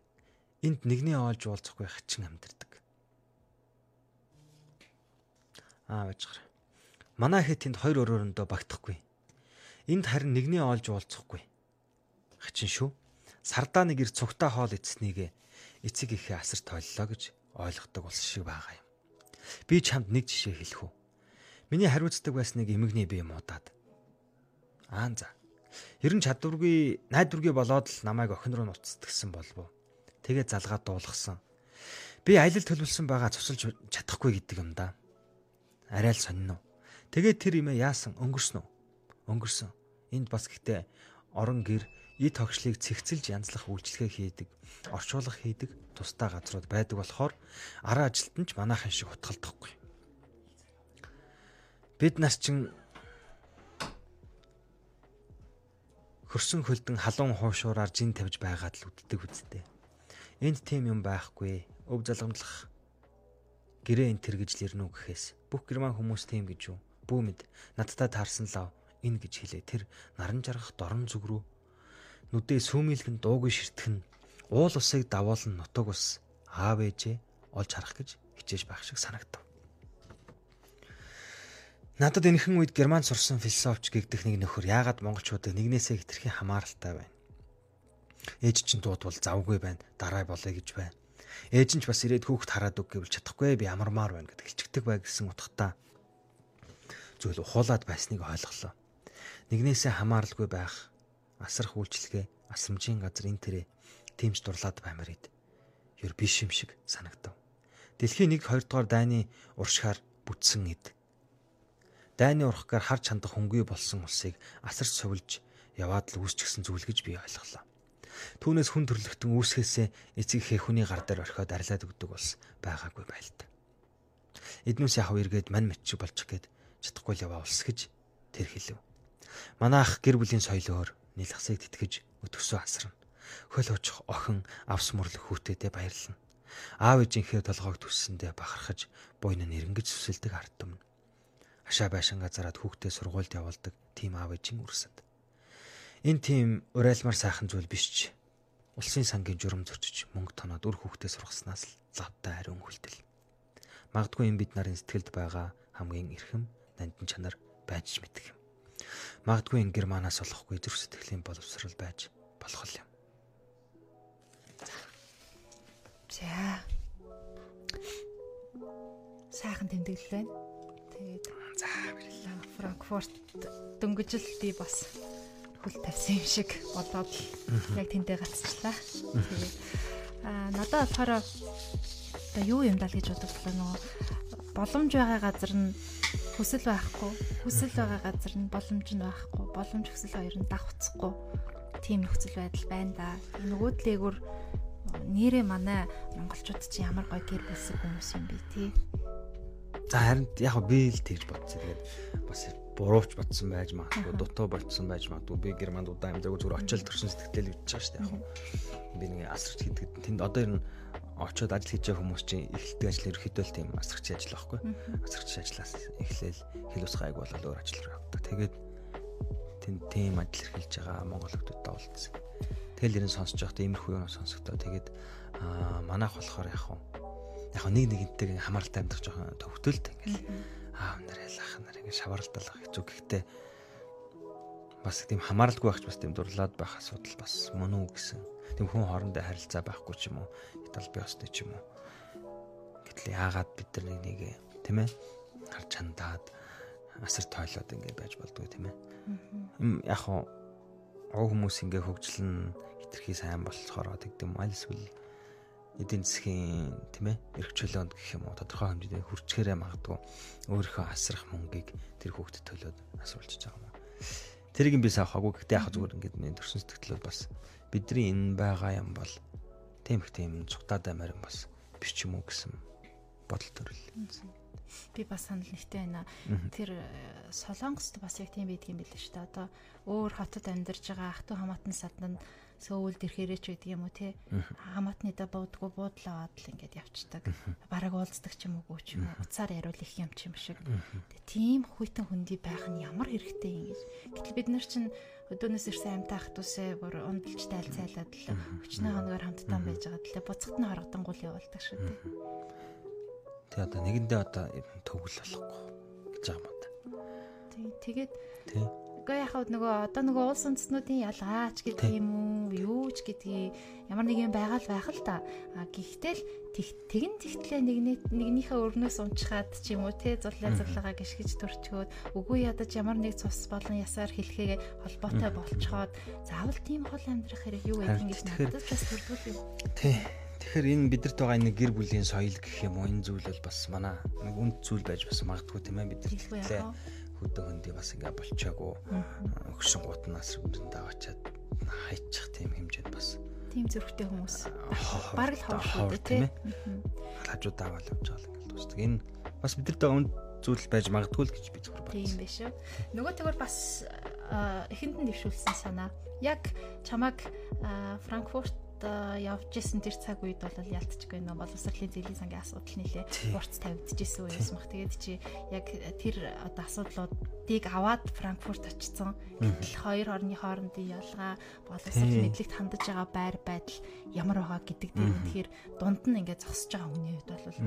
[0.64, 2.80] Энд нэгний оолж уулзахгүй хачин амьдардаг.
[5.92, 6.53] Аа бачгаар.
[7.16, 8.98] Манай хэд тэнд хоёр өрөөндөө багтахгүй.
[9.88, 11.44] Энд харин нэгний оолж уулзахгүй
[12.44, 12.90] хачин шүү.
[13.40, 15.32] Сардаа нэг ир цугтаа хоол идснийг
[15.80, 17.22] эцэг ихээ асар тойллоо гэж
[17.56, 18.86] ойлгодог улс шиг байгаа юм.
[19.68, 20.92] Би чамд нэг жишээ хэлэх үү.
[21.72, 23.72] Миний хариуцдаг байсныг эмэгний бие муудаад.
[24.88, 25.28] Аа за.
[26.04, 29.68] Ер нь чадваргүй, найдваргүй болоод л намайг охин руу нуцтгсан болов.
[30.24, 31.40] Тэгээ залгаад дуулгасан.
[32.24, 34.96] Би аялал төлөвлөсөн байгаа цусалж чадахгүй гэдэг юм да.
[35.92, 36.60] Арай л сонин уу.
[37.14, 38.66] Тэгээд тэр имээ яасан өнгөрсөн үү?
[39.30, 39.70] Өнгөрсөн.
[40.18, 40.82] Энд бас гэхдээ
[41.30, 41.86] орон гэр
[42.18, 44.10] эд тогшлыг цэгцэлж янзлах үйлчлэгээ
[44.42, 44.48] хийдэг,
[44.90, 47.30] орчуулга хийдэг тусдаа газрууд байдаг болохоор
[47.86, 49.70] араа ажилт нь ч манайхан шиг утгалдахгүй.
[52.02, 52.74] Бид нар чин
[56.34, 59.62] хөрсөн хөлдөн халуун хуушураар жин тавьж байгаад л үддэг үсттэй.
[60.42, 61.62] Энд тийм юм байхгүй.
[61.86, 62.66] Өв залгамжлах
[63.86, 66.78] гэрээ энэ тэр гэж лэрнүү гэхээс бүх герман хүмүүс тийм гэж юу?
[67.08, 67.40] Бүүмэд
[67.76, 68.72] надтай таарсан лав
[69.04, 69.62] энэ гэж хэлээ.
[69.64, 69.82] Тэр
[70.18, 71.42] наран жаргах дорн зүг рүү
[72.34, 74.02] нүдээ сүүмийлгэн дуугүй ширтгэн
[74.50, 76.18] уул усыг давуулан нутаг ус
[76.50, 77.16] аав ээжээ
[77.54, 78.08] олж харах гэж
[78.40, 79.42] хичээж байх шиг санагдав.
[82.02, 87.14] Надад энэхэн үед герман сурсан философч гэгдэх нэг нөхөр яагаад монголчуудыг нэгнээсээ хитрхи хамааралтай байна.
[88.42, 90.96] Ээж чинь дуудвал завгүй байна, дараа болъё гэж байна.
[91.54, 94.82] Ээж нь ч бас ирээд хүүхд хараад үг гэвэл чадахгүй би амармаар байна гэд хэлчихдэг
[94.82, 95.78] бай гэсэн утгатай
[97.24, 98.76] зүйл ухуулаад байсныг ойлголоо.
[99.48, 100.92] Нэгнээсээ хамааралгүй байх
[101.40, 103.62] асрах үйлчлэгээ асрамжийн газар энэ тэрэ
[104.20, 105.32] тимч дурлаад баймаар ид.
[106.04, 107.32] Ер биш юм шиг санагдав.
[107.96, 109.24] Дэлхийн 1 2 дугаар дайны
[109.56, 109.96] уршихаар
[110.28, 110.92] бүтсэн эд
[112.18, 115.42] дайны урхгаар харж хандах хөнгүй болсон улсыг асарч сувилж
[115.74, 117.62] яваад л үүсчихсэн зүйл гэж би ойлголоо.
[118.38, 123.38] Түүнээс хүн төрлөختөн үүсгэсээ эцэг хэхүний гар дээр орхиод арилаад өгдөг бас байгаагүй байлт.
[124.62, 126.46] Эднүс яхав эргээд мань мэтчиг болчих гээд
[126.84, 127.88] чадахгүй л яваа улс гэж
[128.36, 128.78] тэр хэлв.
[129.56, 132.92] Манайх гэр бүлийн соёлоор нэлхсыг тэтгэж өтгсөө асарна.
[133.56, 136.14] Хөл очих охин авс мөрлөх хүүтэдээ баярлна.
[136.78, 138.86] Аав ээжийнхээ толгойг төссөндөө бахархаж
[139.18, 140.78] буйн нэрэнгэж сүсэлдэг ард түмэн
[141.64, 144.96] хашаа байшингаа зараад хүүхдээ сургуульд явуулдаг тийм аав ээжийн үрсэд.
[146.04, 147.98] Энэ тийм урайлмар сайхан зүйл биш ч
[148.76, 153.00] улсын сангийн журам зөрчиж мөнгө тоноод үр хүүхдээ сургаснаас л лавтай ариун хүлтэл.
[153.96, 156.44] Магдгүй юм бид нарын сэтгэлд байгаа хамгийн эрхэм
[156.78, 157.36] нандин чанар
[157.68, 158.38] байж мэдэх юм.
[159.24, 162.10] Магдгүй ин германаас болохгүй зүрх сэтгэлийн боловсрал байж
[162.40, 162.86] болох юм.
[166.10, 166.62] За.
[169.30, 170.30] Сайхан тэмдэглэл байна.
[170.94, 171.24] Тэгээд
[171.56, 172.38] За баярлалаа.
[172.58, 173.14] Франкфурт
[173.78, 174.90] дөнгөжл би бас
[175.62, 177.10] хөл тавьсан юм шиг бодоод
[177.78, 178.74] яг тэндээ гацчлаа.
[178.74, 179.54] Тэгээд
[180.26, 183.78] аа надад болохоор одоо юу юм даа гэж бодлоо нөгөө
[184.58, 185.70] боломж байгаа газар нь
[186.34, 187.10] хүсэл байхгүй
[187.42, 191.12] хүсэл байгаа газар нь боломж нь байхгүй боломж хүсэл хоёр нь давхцахгүй
[191.84, 193.08] тийм нөхцөл байдал байна да.
[193.44, 194.16] Нөгөө дээгүр
[195.12, 195.84] нэрээ манай
[196.16, 198.68] монголчууд чи ямар гоё гэр бүлсэг хүмүүс юм бэ тий.
[199.92, 201.60] За харин яг би л тэгж бодсон.
[201.60, 201.82] Тэгээд
[202.24, 202.40] бас
[202.74, 205.36] буруувч бодсон байж магадгүй, дутуу болцсон байж магадгүй.
[205.44, 208.08] Би германд удаан амьдаргүй зүгээр очил төрсөн сэтгэлтэй л үтж байгаа шүү дээ.
[208.08, 209.88] Яг би нэг асарч хийдэг.
[210.00, 210.64] Тэнд одоо ер нь
[211.18, 214.60] очиод ажил хийж байгаа хүмүүс чинь эхэлдэг ажил ерөөхдөө л тийм асарч ажил байхгүй.
[215.06, 215.72] Асарч ажлаас
[216.02, 216.40] эхлээл
[216.74, 218.20] хэл ус гайг болол өөр ажил руу явдаг.
[218.24, 218.54] Тэгээд
[219.62, 222.14] тэнд тийм ажил эрхэлж байгаа монгол хүмүүстэй уулзсан.
[222.74, 224.58] Тэгэл ерэн сонсож байхдаа иймэрхүү юм сонсогдоо.
[224.58, 224.86] Тэгээд
[225.38, 226.78] аа манайх болохоор яг хуу
[227.54, 230.26] яг нэг нэгнтэйг хамааралтай амьдрах жоохон төвхтөлт ингээл
[230.74, 233.22] аав нараа ах нараа ингээд шаваралтай л хэцүү гэхдээ
[234.82, 238.33] бас тийм хамааралгүй байх ч бас тийм дурлаад байх асуудал бас мөн үү гэсэн.
[238.56, 240.28] Тийм хүн хоорондоо харилцаа байхгүй ч юм уу,
[240.68, 241.64] итал би остой ч юм уу.
[242.84, 244.20] Гэтэл яагаад бид нар нэг нэг
[244.62, 244.88] тийм ээ
[245.50, 246.24] харж чандаад
[247.02, 248.76] асар тойлоод ингээд байж болдгоо тийм ээ.
[249.88, 250.24] Яг хоо
[251.10, 254.86] хүмүүс ингээ хөгжлөн хитрхи сайн болохоор тэгдэм аль эсвэл
[255.82, 259.98] эдийн засгийн тийм ээ эрх чөлөөнд гэх юм уу тодорхой хэмжээнд хүрчгээрээ магадгүй
[260.54, 263.74] өөрийнхөө асрах мөнгийг тэр хүүхдэд төлөөд асуулж байгаа юм.
[264.54, 267.26] Тэрийг би саахаагүй гэхдээ яг зүгээр ингээд миний төрсөн сэтгэлд бас
[267.74, 269.10] бидний энэ байгаа юм бол
[269.82, 271.50] тийм их тийм цугтаад аймаар юм бас
[271.82, 272.54] биш ч юм уу гэсэн
[273.26, 273.82] бодол төрөл.
[274.94, 276.06] Би бас санал нэгтэй байна.
[276.54, 276.86] Тэр э,
[277.34, 279.26] Солонгост бас яг тийм байдгийн билээ шүү дээ.
[279.26, 279.46] Одоо
[279.90, 282.18] өөр хотод амьдарж байгаа ах トゥ хамаатан саднанд
[282.62, 284.14] сөүлд ирэхээрээ ч гэдэг юм уу те
[284.76, 287.22] хамаатны да буудгүй буудлаа аваад л ингээд явцдаг
[287.72, 290.58] бараг уулздаг ч юм уу ч юм уу уцаар яриул их юм ч юм шиг.
[291.26, 293.80] Тийм хүйтэн хөндөй байх нь ямар хэрэгтэй юм гэж.
[294.14, 294.88] Гэтэл бид нар чинь
[295.32, 298.26] өдөөнөөс ирсэн амтай ахтусээ бүр ундалж тайлцайлаад л
[298.62, 300.04] өчнөө хоногоор хамтдаа байж байгаа.
[300.04, 302.54] Тэлээ буцахт нь харагдангуул явуулдаг шүү дээ
[303.54, 304.44] Тэгээ одоо нэгэндээ одоо
[304.82, 305.60] төгөл болохгүй
[306.10, 306.68] гэж байгаа юм да.
[307.54, 308.12] Тий тэгээд
[309.04, 313.52] Гэхдээ яхад нөгөө одоо нөгөө улс үндэстнүүдийн ялгаач гэдэг юм уу, юу ч гэдгийг
[313.92, 315.20] ямар нэг юм байгаа л байх л та.
[315.60, 316.24] А гэхдээ л
[316.88, 322.48] тэгэн тэгтлээ нэгний нэгнийхээ өрнөөс унчхаад ч юм уу те зуллаа зуллаагаа гიშгэж төрчгөөд үгүй
[322.48, 324.56] ядаж ямар нэг цус болон ясаар хэлхээ
[324.88, 325.92] холбоотой болцоход
[326.24, 329.38] заавал тийм хол амьдрах хэрэг юу гэдэг ингэж надад бас төрдгөл юм.
[329.76, 330.00] Тий.
[330.40, 333.58] Тэгэхээр энэ бидэрт байгаа нэг гэр бүлийн соёл гэх юм уу энэ зүйл бол бас
[333.68, 336.68] манай нэг үнд зүйл байж бас магадгүй тийм ээ бид тэр
[337.20, 338.72] хөдөө хөндий бас ингээ болчоогүй
[339.54, 341.20] өгшин гут нас үрэнд аваачаад
[341.88, 343.18] хайчих тийм хэмжээнд бас
[343.54, 344.36] тийм зөрхтэй хүмүүс
[345.14, 346.32] баг л ховш тийм ээ
[347.28, 348.98] хажууд даавал явж байгаа л ингээл дуустдаг энэ
[349.42, 350.08] бас бидэрт өнд
[350.44, 352.04] зүйл байж магадгүй л гэж би зөвхөн бодсон.
[352.04, 352.52] Тийм биш үү.
[352.92, 353.56] Нөгөө тэгвэр бас
[354.68, 355.88] эхэнд нь дэвшүүлсэн санаа.
[356.20, 356.52] Яг
[356.84, 357.16] чамаг
[358.04, 363.04] Франкфурт явж исэн тэр цаг үед бол ялтчихгүй нөө боловсролын зээлийн сангийн асуудал нэлээ
[363.36, 364.66] урц тавигдчихсэн үеэс мах.
[364.72, 365.12] Тэгээд чи
[365.54, 365.66] яг
[366.00, 369.14] тэр одоо асуудлуудыг аваад Франкфурт очсон.
[369.38, 373.78] Гэтэл хоёр орны хоорондын ялгаа боловсрол мэдлэгт хандаж байгаа байр байдал
[374.12, 377.58] ямар байгаа гэдэг дээр тэгэхээр дунд нь ингээд зогсож байгаа хүний хувьд бол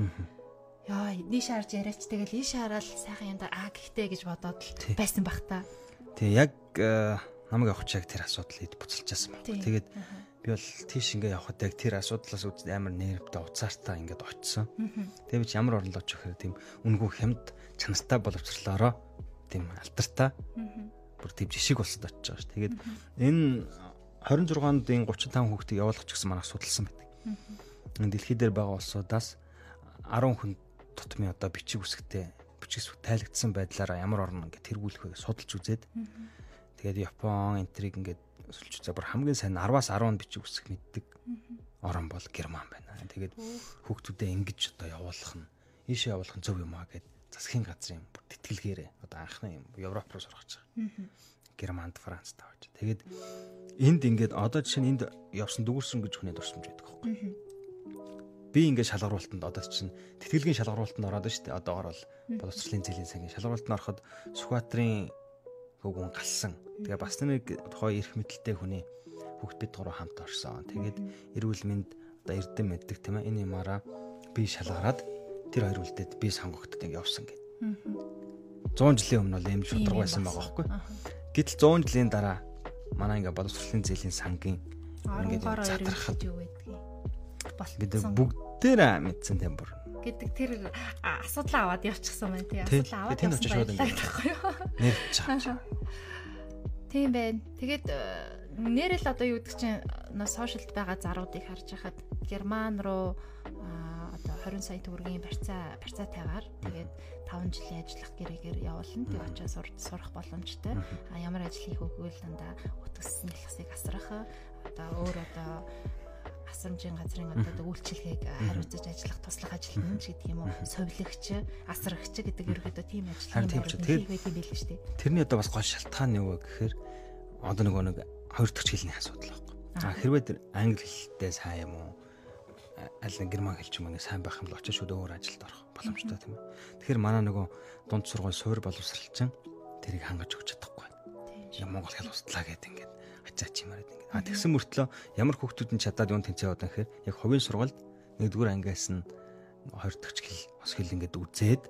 [0.88, 5.20] Яа, нийш харж яриач тэгэл ийш хараад сайхан янда аа гэхдээ гэж бодоод л байсан
[5.20, 5.60] бах та.
[6.16, 7.20] Тэгээ яг э,
[7.52, 9.44] намайг явах чиг тэр асуудлыг буцалчаасан байна.
[9.44, 9.86] Тэгээд
[10.48, 14.64] би бол тийш ингээ явхад яг тэр асуудлаас үз амар нервтэй уцаартаа ингээд очсон.
[15.28, 16.54] Тэгээ би ч ямар орлоо ч гэхээр тийм
[16.88, 18.92] үнгүү хямд чанартай боловсрлоороо
[19.52, 20.32] тийм алтартаа
[21.20, 22.48] бүр тийм жишг болсод очиж байгаа ш.
[22.56, 22.74] Тэгээд
[23.20, 23.68] энэ
[24.24, 28.08] 26-нд энэ 35 хүүхдийг явуулах гэсэн манайх судалсан байдаг.
[28.08, 29.36] Дэлхий дээр байгаа улсуудаас
[30.08, 30.56] 10 хүн
[30.96, 32.24] тутмын одоо бичиг үсгтээ
[32.56, 35.82] бичиг үсэг тайлагдсан байдлаараа ямар орн ингээд тэргүүлэх вэ судалж үзээд
[36.80, 41.06] тэгээд Япон энтриг ингээд өсөлж үзээ бүр хамгийн сайн 10-аас 10 бичиг үсэг мэддэг
[41.84, 42.88] орн бол Герман байна.
[43.08, 43.34] Тэгээд
[43.86, 45.46] хүүхдүүдээ ингэж одоо явуулах нь
[45.88, 50.60] ийшээ явуулах нь зөв юм аа гэд засгийн газрын тэтгэлгээрээ одоо анхны Европ руу сургаж
[50.60, 51.08] байгаа.
[51.58, 52.70] Германд, Францд тавьж.
[52.78, 53.00] Тэгээд
[53.82, 55.02] энд ингээд одоо жишээ нь энд
[55.34, 57.34] явсан дүүрсэн гэж хүний дурсамж байдаг байхгүй.
[58.54, 59.90] Би ингээд шалгаруултанд одоо чинь
[60.22, 61.58] тэтгэлгийн шалгаруултанд ороод дээ.
[61.58, 63.98] Одоо орол боловсролын зэлийн сангийн шалгаруултанд ороход
[64.38, 65.10] Сүхбаатарын
[65.82, 66.52] хөвгүн галсан.
[66.82, 68.82] Тэгээ бас нэг тухай эрх мэдэлтэй хүний
[69.42, 70.66] хүүхд бид гурав хамт орсон.
[70.66, 70.98] Тэгээд
[71.38, 71.88] эрүүл мэнд
[72.26, 73.28] одоо эрдэм мэддэг тийм ээ.
[73.30, 73.80] Энэ юмараа
[74.34, 75.02] би шалгараад
[75.54, 77.40] тэр хоёр үлдээд би сонгогдод ингэ явсан гэд.
[78.78, 80.66] 100 жилийн өмнө бол ийм шудраг байсан байгаа байхгүй.
[81.34, 82.38] Гэтэл 100 жилийн дараа
[82.94, 84.58] манай ингээ боловсролын зээлийн сангийн
[85.02, 89.70] ингээд задрахад юу байдгийг бид бүгдээр мэдсэн тийм бүр
[90.04, 90.50] гэдэг тэр
[91.02, 94.00] асуудал аваад явчихсан байна тий асуудал аваад очиж шууд ингээд
[94.78, 95.58] нэрч чаа.
[96.88, 97.40] Тийм байна.
[97.60, 97.84] Тэгээд
[98.58, 99.80] нэрэл одоо юу гэдэг чинь
[100.24, 103.14] сошиалд байгаа заруудыг харж хахад герман руу
[104.16, 106.90] одоо 20 сая төгрөгийн барьцаа барьцаатайгаар тэгээд
[107.28, 109.04] 5 жилийн ажиллах гэрээгээр явуулна.
[109.12, 110.74] Тэг очиж сурах боломжтой.
[111.12, 114.08] А ямар ажил хийх үгүй л дандаа утгасны хэлхсыг асрах
[114.64, 115.52] одоо өөр одоо
[116.58, 121.24] асрамжийн газрын одоо үйлчлэгийг хариуцаж ажиллах туслах ажилтнч гэдэг юм уу совилогч
[121.70, 123.46] асрагч гэдэг ерөөдөө тийм ажил
[123.86, 124.82] хийх байт юм шүү дээ.
[124.98, 126.74] Тэрний одоо бас гол шалтгаан нь юу гэхээр
[127.46, 127.96] одоо нөгөө нэг
[128.34, 129.54] хоёр дахь хэлний асуудал байхгүй.
[129.78, 131.90] А хэрвээ тэр англи хэлтэй сайн юм уу?
[133.06, 135.62] Аль нэг герман хэлч юм нэг сайн байх юм бол очиж шууд өөр ажилд орох
[135.78, 136.42] боломжтой тийм ээ.
[136.82, 137.46] Тэгэхээр манай нөгөө
[137.86, 139.30] дунд сургууль суур боловсралчин
[139.78, 140.90] тэрийг хангаж өгч чадахгүй.
[141.70, 142.92] Монгол хэл устлаа гэдэг ингээд
[143.30, 143.97] ачаач юмараад.
[144.12, 144.86] А тэгсэн мөртлөө
[145.20, 147.76] ямар хүүхдүүд нь чадаад юун тэнцээ яваад гэхээр яг хувийн сургуульд
[148.18, 149.04] нэгдүгээр ангиас нь
[149.68, 151.62] хоёр дахь хэл бас хэл ингээд үзээд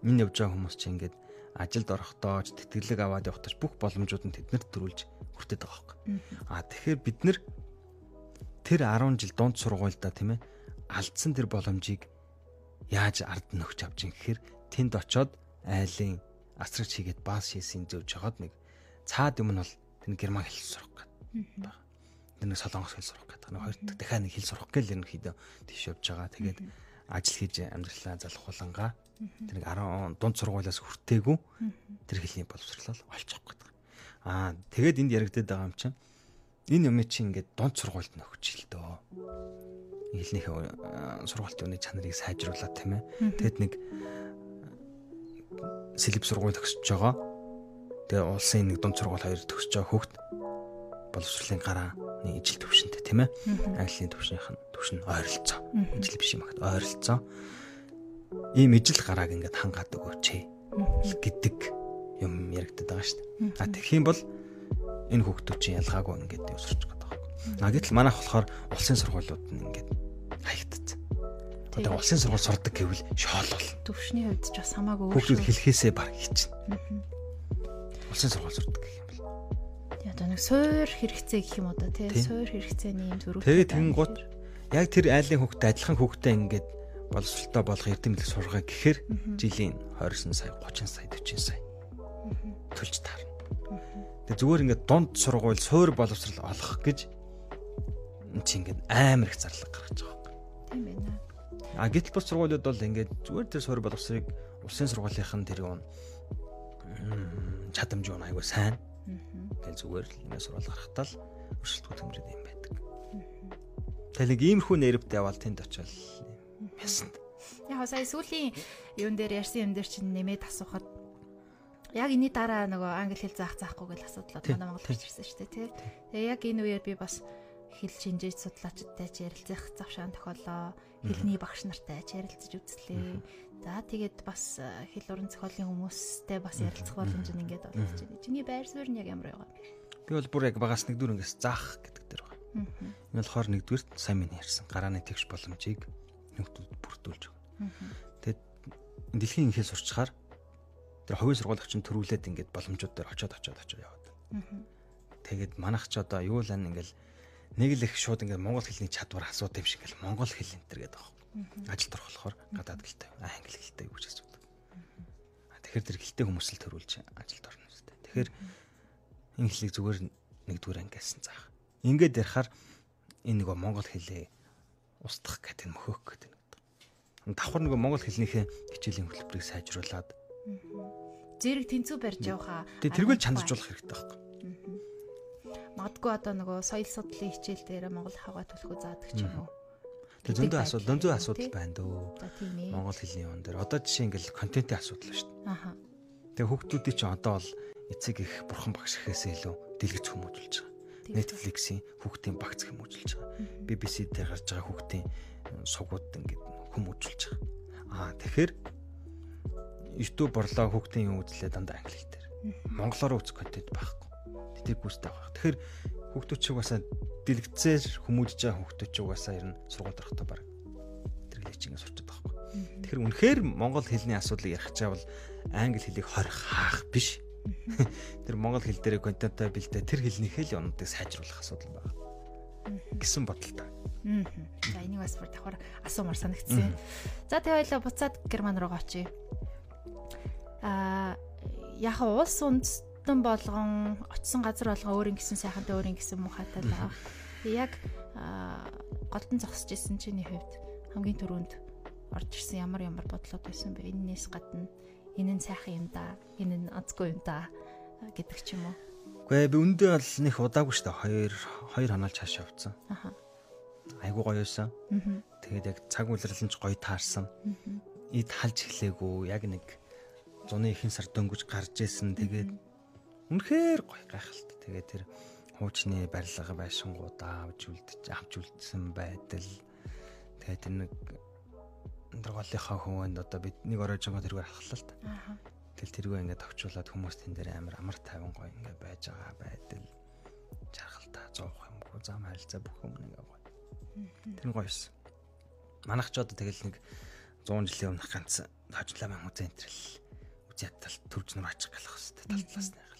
[0.00, 1.14] энэ явж байгаа хүмүүс чинь ингээд
[1.54, 5.00] ажилд орохдоо ч тэтгэлэг аваад явахдаа бүх боломжууд нь тэднэрт төрүүлж
[5.36, 5.98] хүртээд байгаа байхгүй.
[6.50, 7.38] А тэгэхээр бид нар
[8.64, 10.40] тэр 10 жил дунд сургуульдаа тийм ээ
[10.88, 12.08] алдсан тэр боломжийг
[12.90, 14.38] яаж ард нь өгч авч ин гэхээр
[14.72, 15.30] тэнд очоод
[15.68, 16.18] айлын
[16.58, 18.52] асрагч хийгээд баас шээсийн зөөж жагаад нэг
[19.06, 21.13] цаад юм нь бол тэр герман хэл сурах гэдэг.
[21.34, 23.50] Тэр нэг солонгос хэл сурах гэдэг.
[23.50, 25.34] Нэг хоёр дахиад нэг хэл сурах гэл ерөнхийдөө
[25.66, 26.30] тийш явж байгаа.
[26.30, 26.58] Тэгээд
[27.10, 28.90] ажил хийж амьдралаа залхуулангаа
[29.48, 31.36] тэр нэг 10 дунд сургуулиас хүртээгүй
[32.06, 33.70] тэр хэлний боловсрлол олчих гэдэг.
[34.24, 35.94] Аа тэгээд энд яригдээд байгаа юм чинь
[36.68, 38.96] энэ юм чи ингээд дунд сургуульд нөхч л дөө.
[40.14, 43.02] Хэлнийхээ сургуультын үний чанарыг сайжруулаад тийм ээ.
[43.38, 43.72] Тэгэд нэг
[45.98, 47.14] сэлб сургууль төгсөж байгаа.
[48.08, 50.12] Тэгээ улсын нэг дунд сургууль хоёр төгсөж байгаа хүүхд
[51.14, 53.30] боловсролын гарааны ижил төвшөнтэй тийм ээ.
[53.78, 55.58] Английн төвшнийх нь төвшин ойролцоо.
[55.94, 57.18] Ижил биш юм ахт ойролцоо.
[58.58, 60.26] Ийм ижил гарааг ингээд хангаад өгөөч
[61.22, 61.58] гэдэг
[62.20, 63.62] юм яригддаг байгаа шүү дээ.
[63.62, 64.20] А тэгэх юм бол
[65.10, 67.62] энэ хүүхдүүд чинь ялгаагүй ингээд өсөрч байгаа байхгүй.
[67.62, 69.88] А гэтэл манайх болохоор улсын сургуулиуд нь ингээд
[70.42, 70.98] хаягдсан.
[71.78, 73.66] Одоо улсын сургууль сурдаг гэвэл шоолол.
[73.86, 76.78] Төвшний хувьд ч бас хамаагүй хүүхдүүд хэлхээсээ баг хийчихнэ.
[78.10, 79.03] Улсын сургууль сурдаг гэх юм
[80.12, 83.40] одоо нэг суур хэрэгцээ гэх юм одоо тий суур хэрэгцээний юм зөрүү.
[83.40, 84.14] Тэгээ тэнгуут
[84.74, 86.66] яг тэр айлын хүүхдэд адилхан хүүхдэд ингээд
[87.14, 88.98] боловсролтой болох эрдэмтдийг сургая гэхээр
[89.38, 91.60] жилийн 20 сая 30 сая 40 сая
[92.74, 93.30] төлж таарна.
[94.26, 96.98] Тэгээ зүгээр ингээд дунд сургууль суур боловсрал олох гэж
[98.34, 100.40] энэ чинь ингээд амар их зарлаг гаргаж байгаа юм.
[100.72, 101.12] Тийм байна.
[101.76, 104.24] А гэтэл бус сургуулиуд бол ингээд зүгээр тэр суур боловсрыг
[104.64, 105.80] улсын сургуулийнхан тэр юм
[107.74, 108.80] чадамж юу айгуу сайн.
[109.64, 111.14] Тэгэл зүгээр л ингээд сурвал гарахтаа л
[111.64, 112.74] өршөлтгүй төмрөд юм байдаг.
[114.14, 115.96] Тэгэл иймэрхүү нэрвтэй явал тэнд очивол
[116.78, 117.16] ясанд.
[117.72, 118.52] Яг сая сүүлийн
[119.00, 120.84] юун дээр ярьсан юм дээр чинь нэмээд асуухад
[121.96, 125.38] яг энэний дараа нөгөө англи хэл заах заахгүй гэл асуудлууд манай Монгол гарч ирсэн шүү
[125.40, 125.66] дээ тий.
[126.12, 127.22] Тэгээ яг энэ үеэр би бас
[127.78, 130.74] хэл шинжээж судлаачдтай ярилцах завшаан тохиолоо
[131.06, 133.22] хэлний багш нартай ярилцаж үзлээ.
[133.62, 138.22] За тэгээд бас э, хэл уран зохиолын хүмүүстэй бас ярилцах боломж нь ингээд олдож байна.
[138.24, 139.84] Чиний байр суурь нь яг ямар байгаа бэ?
[140.08, 142.40] Би бол бүр яг багаас нэгдүгээр ингээс заах гэдэг дээр байгаа.
[143.14, 145.86] Энэ болохоор нэгдүгээр сайн минь ярьсан гарааны тэгш боломжийг
[146.36, 147.70] нөхдөд бүрдүүлж өгнө.
[148.20, 148.40] Тэгэд
[149.14, 150.10] дэлхийн инхээс сурчаар
[151.06, 154.04] тэр хувийн сургуулийн чинь төрүүлээд ингээд боломжууд дээр очоод очоод очоод яваад.
[155.24, 156.92] Тэгээд манайх ч одоо юу л ан ингээл
[157.56, 160.68] нэг л их шууд ингээд монгол хэлний чадвар асуудаг юм шиг ингээл монгол хэл энэ
[160.68, 161.13] төр гэдэг.
[161.66, 164.42] Ажилд орох болохоор гадаад хэлтэй, англи хэлтэй юу гэж асуудаг.
[165.66, 167.96] Тэгэхээр тэр хэлтэй хүмүүс л төрүүлж ажилд орно үстэй.
[168.06, 168.30] Тэгэхээр
[169.42, 169.98] хэлийг зүгээр
[170.46, 171.50] нэгдүгээр ангиасан заах.
[171.82, 172.48] Ингээд ярихаар
[173.26, 174.30] энэ нөгөө монгол хэлээ
[175.02, 177.34] устгах гэдэг нь мөхөх гэдэг нь.
[177.34, 178.44] Давхар нөгөө монгол хэлнийхээ
[178.76, 180.08] хичээлийн хөтөлбөрийг сайжруулад
[181.40, 182.68] зэрэг тэнцүү барьж явахаа.
[182.84, 184.18] Тэгээ тэргүүл чанаржуулах хэрэгтэй байхгүй.
[185.76, 189.48] Магадгүй одоо нөгөө соёл судлалын хичээл дээр Монгол хаваа төлөхөө заадаг ч юм уу.
[190.24, 192.00] Тэгээ зөндөө асуудал, зөндөө асуудал байна дөө.
[192.72, 193.60] Монгол хэлний юм дээр.
[193.60, 195.52] Одоо жишээ ингээл контентын асуудал шүү дээ.
[195.52, 195.70] Аха.
[196.32, 197.50] Тэгээ хүүхдүүдийн чинь одоо бол
[197.92, 201.12] эцэг их бурхан багш гэхээсээ илүү дэлгэц хүмүүжүүлж байгаа.
[201.12, 203.36] Netflix-ийн хүүхдийн багц хүмүүжүүлж байгаа.
[203.68, 205.04] BBC дээр гарч байгаа хүүхдийн
[205.68, 207.48] сугууд ингээд хүмүүжүүлж байгаа.
[207.92, 208.52] Аа тэгэхээр
[210.00, 212.26] YouTube борлоо хүүхдийн юм үзлээ дандаа англи хэл дээр.
[212.72, 214.08] Монголоор үзэх контент байхгүй.
[214.64, 215.30] Тэдэг гүйцтэй байх.
[215.36, 215.56] Тэгэхээр
[216.14, 216.78] хүүхдүүд ч угаасаа
[217.26, 220.40] дэлгэцээр хүмүүжж байгаа хүүхдүүд ч угаасаа ер нь сургууль дарахтаа баг
[221.34, 222.32] тэр хэлийг чинь сурчдаг байхгүй.
[222.86, 225.02] Тэгэхээр үнэхээр монгол хэлний асуудлыг ярих чавал
[225.50, 227.18] англи хэлийг хорих хаах биш.
[228.24, 231.92] Тэр монгол хэл дээр контентаа бэлдээ тэр хэлнийхээ л онодыг сайжруулах асуудал байна.
[232.94, 233.68] гэсэн бодолтой.
[234.04, 236.72] За энийг бас бүр давхар асуумар санагдсан.
[237.28, 239.08] За тэгээ хоёлаа буцаад герман руу очие.
[240.62, 241.16] Аа
[241.76, 246.92] яг улс үндэстэн болгон очисон газар болгон өөрийн гэсэн сайхантай өөрийн гэсэн мухатай л байгаа.
[247.44, 247.72] Яг
[249.12, 250.56] голдон зогсож исэн чиний хувьд
[250.96, 251.52] хамгийн түрүүнд
[252.16, 253.92] орж ирсэн ямар ямар бодлоод байсан бэ?
[253.92, 254.64] Эннээс гадна
[255.20, 256.16] энэ нь сайхан юм да.
[256.40, 257.44] Энэ нь онцгүй юм да
[258.16, 258.76] гэдэг ч юм уу.
[259.28, 261.00] Үгүй би өндөө бол нэг удаагүй шүү дээ.
[261.04, 261.32] Хоёр
[261.76, 262.72] хоёр ханаалж хааш явцсан.
[262.88, 263.12] Аха.
[264.00, 264.72] Айгуу гоё байсан.
[265.44, 267.28] Тэгээд яг цаг үлрэлэн ч гоё таарсан.
[268.16, 269.28] Эд халж эхлэегүй.
[269.28, 269.76] Яг нэг
[270.48, 272.16] зуны ихэнх сар дөнгөж гарч исэн.
[272.16, 272.63] Тэгээд
[273.34, 274.56] үнэхээр гоё гайхалтай.
[274.62, 275.02] Тэгээд тэр
[275.58, 279.50] хуучны барилга байшингуудаа авч үлдэж авч үлдсэн байдал.
[280.38, 280.90] Тэгээд тэр нэг
[282.14, 284.94] дөрвөлийнхаа хөвөнд одоо бид нэг оройжонго тэргээр хахлаа л та.
[285.74, 289.84] Тэгэл тэргээ ингээд товчуулаад хүмүүс тэн дээр амар амар тайван гоё ингээд байж байгаа байдал.
[290.70, 293.42] Жаргалтай зуух юмгүй зам харилцаа бүх юм ингээд гоё.
[294.38, 294.94] Тэр нь гоёсэн.
[295.90, 296.78] Манайх ч одоо тэгэл нэг
[297.42, 299.82] 100 жилийн өмнөх ганц хожлаа маань үзэн энтрэл
[300.54, 302.93] үзээд тал төрж нур ачих галах хэвээр тал талаас нь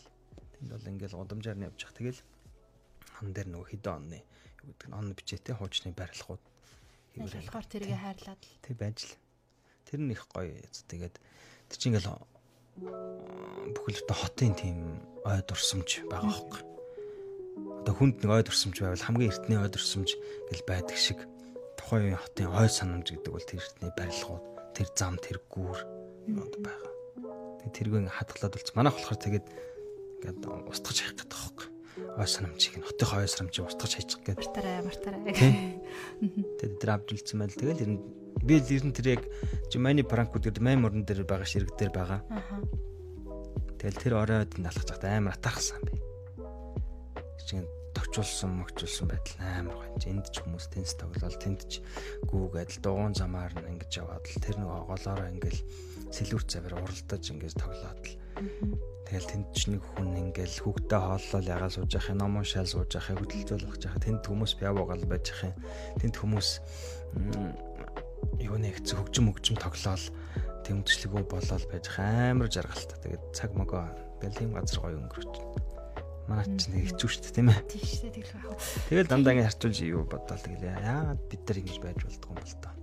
[0.71, 1.93] бол ингээл удамжаар нь явах.
[1.97, 2.21] Тэгэл
[3.19, 4.19] хан дээр нөгөө хэдэн онны
[4.65, 6.43] юу гэдэг нь он бичээтэй хуучны барилгууд
[7.15, 8.59] болохоор тэргээ хайрлаад л.
[8.65, 9.15] Тэг байж л.
[9.87, 10.51] Тэр нь их гоё.
[10.91, 11.15] Тэгээд
[11.71, 12.11] тэр чинь ингээл
[12.75, 14.79] бүхэл бүтэн хотын тийм
[15.23, 16.63] ой дурсамж байгаа хөөхгүй.
[17.87, 20.11] Одоо хүнд нэг ой дурсамж байвал хамгийн эртний ой дурсамж
[20.51, 21.23] гэл байдаг шиг
[21.79, 25.79] тухайн хотын ой санамж гэдэг бол тэр эртний барилгууд, тэр зам, тэр гүүр
[26.35, 26.93] одоо байгаа.
[27.63, 28.71] Тэг тэргүй хадгалаад болц.
[28.75, 29.47] Манайх болохоор тэгээд
[30.25, 31.69] ингээд устгаж хайх гэдэг хөөхгүй
[32.17, 34.41] ой санамжийг нь хотын ой санамжийг устгаж хайчих гэдэг.
[34.41, 35.21] Мартараа мартараа.
[35.29, 37.53] Тэгээд тэр авч үлдсэн байл.
[37.53, 38.01] Тэгэл ер нь
[38.41, 39.23] би л ер нь тэр яг
[39.69, 42.21] Жимани пранкууд гэдэг май мөрөн дээр байгаа ширэг дээр байгаа.
[43.77, 45.93] Тэгэл тэр оройд нь алхаж байхдаа амар атаархсан би.
[47.45, 47.69] Чинь
[48.15, 49.99] товчулсан мөгчулсан байдал амар гоё.
[50.07, 51.83] Энд ч хүмүүс тенс тоглол тэнд ч
[52.31, 55.61] гүүгээд дугуун замаар нь ингэж яваад л тэр нэг голоороо ингээл
[56.15, 58.15] сэлүүр завэр уралдаж ингэж тоглоод л
[59.03, 62.91] Тэгэл тэнд ч нэг хүн ингээл хүүхдээ хооллол ягаа сууж явах юм, ном уншаал сууж
[62.95, 63.99] явах, хөдөлгөөлөх жаах.
[63.99, 65.59] Тэнд хүмүүс пиавоогал байж явах юм.
[65.99, 66.49] Тэнд хүмүүс
[68.47, 70.07] юу нэг хэцүү хөгжим хөгжим тоглоал
[70.67, 72.99] тэмцэлгөө болоод байж амар жаргалтай.
[73.03, 73.91] Тэгээд цаг могоо
[74.23, 75.74] бэлгийн газар гоё өнгөрч.
[76.25, 77.61] Манай ч нэг хэцүү шүү дээ, тийм ээ.
[77.69, 78.59] Тийм шүү дээ, тэгэл байх.
[78.89, 82.57] Тэгэл дандаа ингэ харчуулж юу бодоол тэгэл яагаад бид нар ингэж байж болдгоо юм бол
[82.65, 82.75] тоо.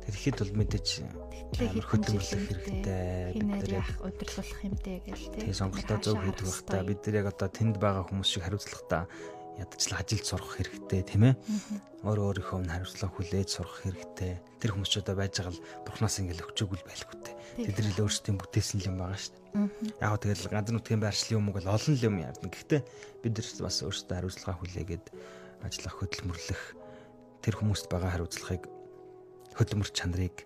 [0.00, 3.32] Тэр ихэд бол мэдээж амар хөдөлмөрлөх хэрэгтэй.
[3.36, 5.40] Бид нар яах удирлуулах юмтэй гэл тий.
[5.40, 8.84] Тэгээ сонголтоо зөв хийдэг байх та бид нар яг одоо тэнд байгаа хүмүүс шиг хариуцлах
[8.88, 8.98] та
[9.60, 11.34] ядчлаа ажилд сурах хэрэгтэй тийм ээ.
[12.00, 14.32] Өөр өөрийнхөө хариуцлага хүлээж сурах хэрэгтэй.
[14.56, 17.32] Тэр хүмүүс ч одоо байж байгаа л бурхнаас ингээл өгчөөгүй байлгүй те.
[17.60, 20.00] Тэд нар л өөрсдийн бүтээсэн юм байгаа шүү дээ.
[20.00, 22.48] Яг тэгэл ганц нутгийн байршлын юм уу гэл олон юм яарна.
[22.48, 22.80] Гэхдээ
[23.20, 25.06] бид нар бас өөрсдөө хариуцлага хүлээгээд
[25.60, 26.62] ажиллах хөдөлмөрлөх
[27.44, 28.64] тэр хүмүүст байгаа хариуцлагыг
[29.56, 30.36] хөдөлмөр чанарыг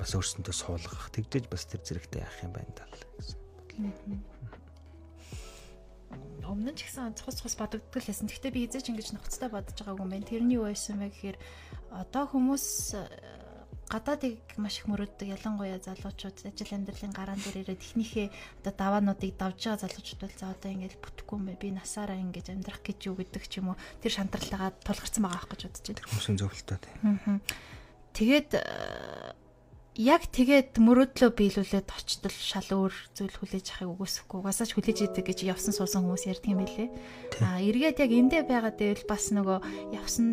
[0.00, 4.59] бас өөрсөндөө суулгах тэгжээж бас тэр зэрэгтэй яах юм байна даа гэсэн
[6.44, 8.26] өмнө нь ч гэсэн цус цус бодогддог л байсан.
[8.26, 10.26] Гэхдээ би эзэж ингэж нөхцөлтэй бодож байгаагүй юм байна.
[10.26, 11.38] Тэрний юу байсан бэ гэхээр
[11.94, 12.66] одоо хүмүүс
[13.90, 18.30] гадаадыг маш их мөрөддөг ялангуяа залуучууд ажил амьдралын гараан дээр ирээд техникээ
[18.62, 22.46] одоо даваануудыг давж байгаа залуучууд бол за одоо ингэж бүтэхгүй юм бэ би насаараа ингэж
[22.54, 26.06] амьдрах гэж юу гэдэг ч юм уу тэр шантарлаагаа тулгарсан байгаа ах гэж бодож байна.
[26.06, 27.42] Хүмүүсийн зөвлөлтөө тийм.
[28.14, 28.50] Тэгээд
[30.00, 35.38] яг тэгээд мөрөөдлөө биелүүлээд очтол шал өөр зүйл хүлээж авахыг үгүйсэхгүй угаасаач хүлээж идэг гэж
[35.52, 36.88] явсан суусан хүмүүс ярьдаг юм байлээ.
[37.44, 39.58] Аа эргээд яг эндээ байгаад байвал бас нөгөө
[39.92, 40.26] явсан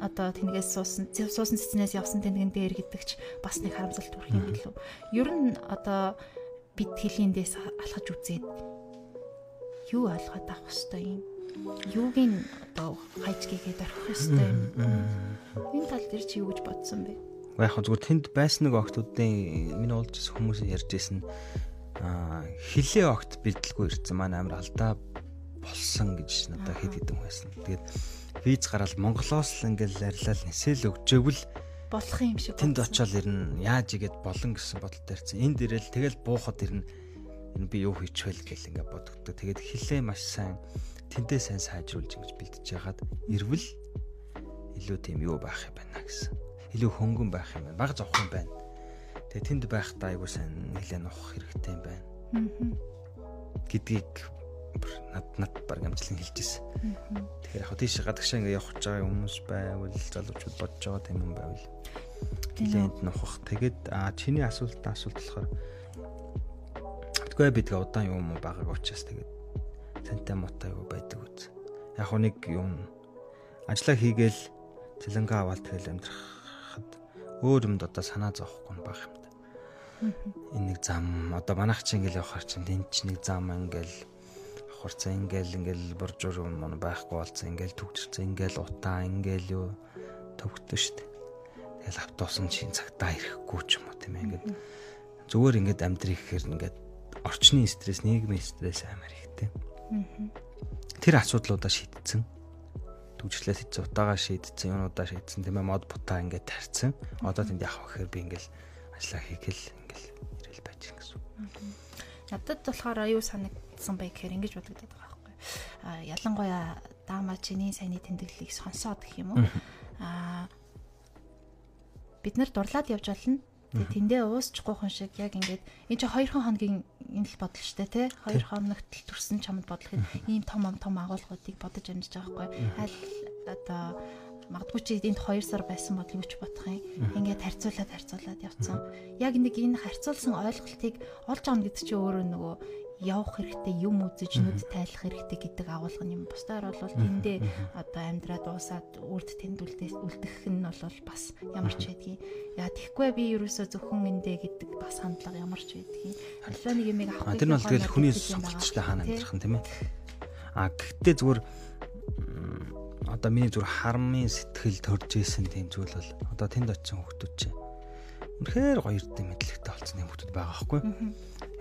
[0.00, 4.72] одоо тэнэгээс суусан суусан цэцнээс явсан тэнэгэн дээр гэдэгч бас нэг харамсалт төрөх юм билүү.
[5.12, 6.16] Ер нь одоо
[6.72, 8.48] бид хэлиндээс алхаж үзээд
[9.92, 11.20] юу ойлгоод авах хэвээр юм.
[11.92, 12.40] Юуг нь
[12.72, 15.04] одоо хайж гээгээд орхих хэвээр юм.
[15.76, 17.31] Энэ тал дээр чи юу гэж бодсон бэ?
[17.60, 21.20] Яг зүгээр тэнд байсан нэг октодын миний уулж хүмүүс ярьж ирсэн
[22.00, 22.40] аа
[22.72, 24.96] хилээ огт бэлдэлгүй ирсэн маань амар алдаа
[25.60, 27.52] болсон гэж надад хэд хэдэн байсан.
[27.62, 27.84] Тэгээд
[28.42, 31.40] виз гараад Монголоос л ингээл арилал нисэл өгчөөвл
[31.92, 32.56] болох юм шиг.
[32.56, 35.44] Тэнд очиод ирнэ яаж игээд болон гэсэн бодолтой ирсэн.
[35.44, 36.88] Энд ирэл тэгэл буухад ирнэ.
[37.60, 39.36] Энэ би юу хийчихвэл гэл ингээ бодогддог.
[39.36, 40.56] Тэгээд хилээ маш сайн
[41.12, 42.98] тэндээ сайн сайжруулж ингэж бэлдэж яхад
[43.28, 43.68] ирвэл
[44.80, 46.32] илүү тийм юу байх юм байна гэсэн
[46.74, 47.78] илүү хөнгөн байх юм байна.
[47.78, 48.50] Бага зовхон байна.
[49.32, 52.04] Тэгээ тэнд байхдаа айгуу сайн нэлээд нухах хэрэгтэй юм байна.
[53.68, 54.12] гэдгийг
[55.12, 56.64] над над баг амжилан хэлж ирсэн.
[57.44, 61.64] Тэгэхээр яг тийш гадагшаа ингээ явах гэж байгаа хүмүүс байвал залуучууд бодож байгаа юм байвал
[62.56, 63.34] нэлээд нухах.
[63.48, 63.80] Тэгээд
[64.16, 65.48] чиний асуулт асуулт болохоор
[67.32, 69.30] Тэгвэл бид удаан юм уу байгааг учраас тэгээд
[70.04, 71.48] тантай муутай юу байдаг үз.
[71.96, 72.88] Яг нэг юм
[73.68, 74.40] ажиллаа хийгээл
[75.00, 76.41] цэлэнгэ аваад тэгэл амьдрах
[77.42, 79.30] өөр юмд одоо санаа зовхгүй байх юм да.
[80.54, 83.94] Энэ нэг зам одоо манайх чи ингээл явахаар чинь тэнд чи нэг зам ингээл
[84.78, 89.66] хурцаа ингээл ингээл боржуур юм байхгүй болцсон ингээл төгчрцэн ингээл утаа ингээл юу
[90.38, 90.98] төгтөө штт.
[91.82, 94.44] Тэгэл автобусын чинь цагтаа ирэхгүй ч юм уу тийм ээ ингээд
[95.30, 96.76] зүгээр ингээд амьдрэх гэхээр ингээд
[97.26, 99.50] орчны стресс нийгмийн стресс амар ихтэй.
[101.02, 102.22] Тэр асуудлуудаа шийдсэн
[103.22, 106.90] төгжрлээ хийцэн утаагаа шийдсэн, юунуудаа шийдсэн тийм ээ мод бутаа ингээд тарьсан.
[107.22, 108.46] Одоо тэнд явах гэхээр би ингээд
[108.98, 110.04] ажиллаа хийгээл ингээд
[110.50, 111.20] ирэл байж гин гэсэн.
[112.34, 115.34] Надад болохоор аюу санагдсан бай гэхээр ингэж бодогдод байгаа байхгүй.
[115.86, 116.66] А ялангуяа
[117.06, 119.46] даама чиний саяны тэмдэглэлийг сонсоод гэх юм уу?
[120.02, 120.50] А
[122.26, 123.38] бид нар дурлаад явж болно
[123.72, 127.86] Тэгээ тэндээ уусчихгүй хүн шиг яг ингээд энэ чи 2 хоногийн энэ л бодол штэ
[127.90, 132.66] тий 2 хоногт л төрсэн чамд бодлохын ийм том том агуулгуудыг бодож амжиж байгаа байхгүй.
[132.78, 132.98] Аль
[133.50, 133.84] одоо
[134.52, 136.82] магадгүй чи энд 2 сар байсан бол юу ч бодох юм.
[137.16, 138.78] Ингээд харьцуулаад харьцуулаад явцсан.
[139.18, 140.94] Яг нэг энэ харьцуулсан ойлголтыг
[141.26, 142.54] олж авна гэдэг чи өөрөө нөгөө
[143.02, 146.22] явах хэрэгтэй юм үзэж нүд тайлах хэрэгтэй гэдэг агуулга юм.
[146.30, 147.42] Бусдаар бол тэндээ
[147.74, 152.22] одоо амьдраад уусаад үрд тэмдүүлдээс үлдэх нь бол бас ямар ч байдгийг.
[152.54, 156.16] Яа тэгхгүй би ерөөсөө зөвхөн эндээ гэдэг бас хандлага ямар ч байдгийг.
[156.46, 157.34] Альва нэг юм авах.
[157.34, 159.64] Тэр нь бол тэгэл хүний сонголттой хаана амьдрах нь тийм ээ.
[160.54, 161.40] А гэхдээ зүгээр
[163.10, 167.56] одоо миний зүгээр хармын сэтгэл төрж исэн тийм зүйл бол одоо тэнд очисон хүмүүс чинь
[168.42, 170.80] үнэхээр гоё ирдэ мэдлэгтэй болсон юм хүмүүс байгаа байхгүй.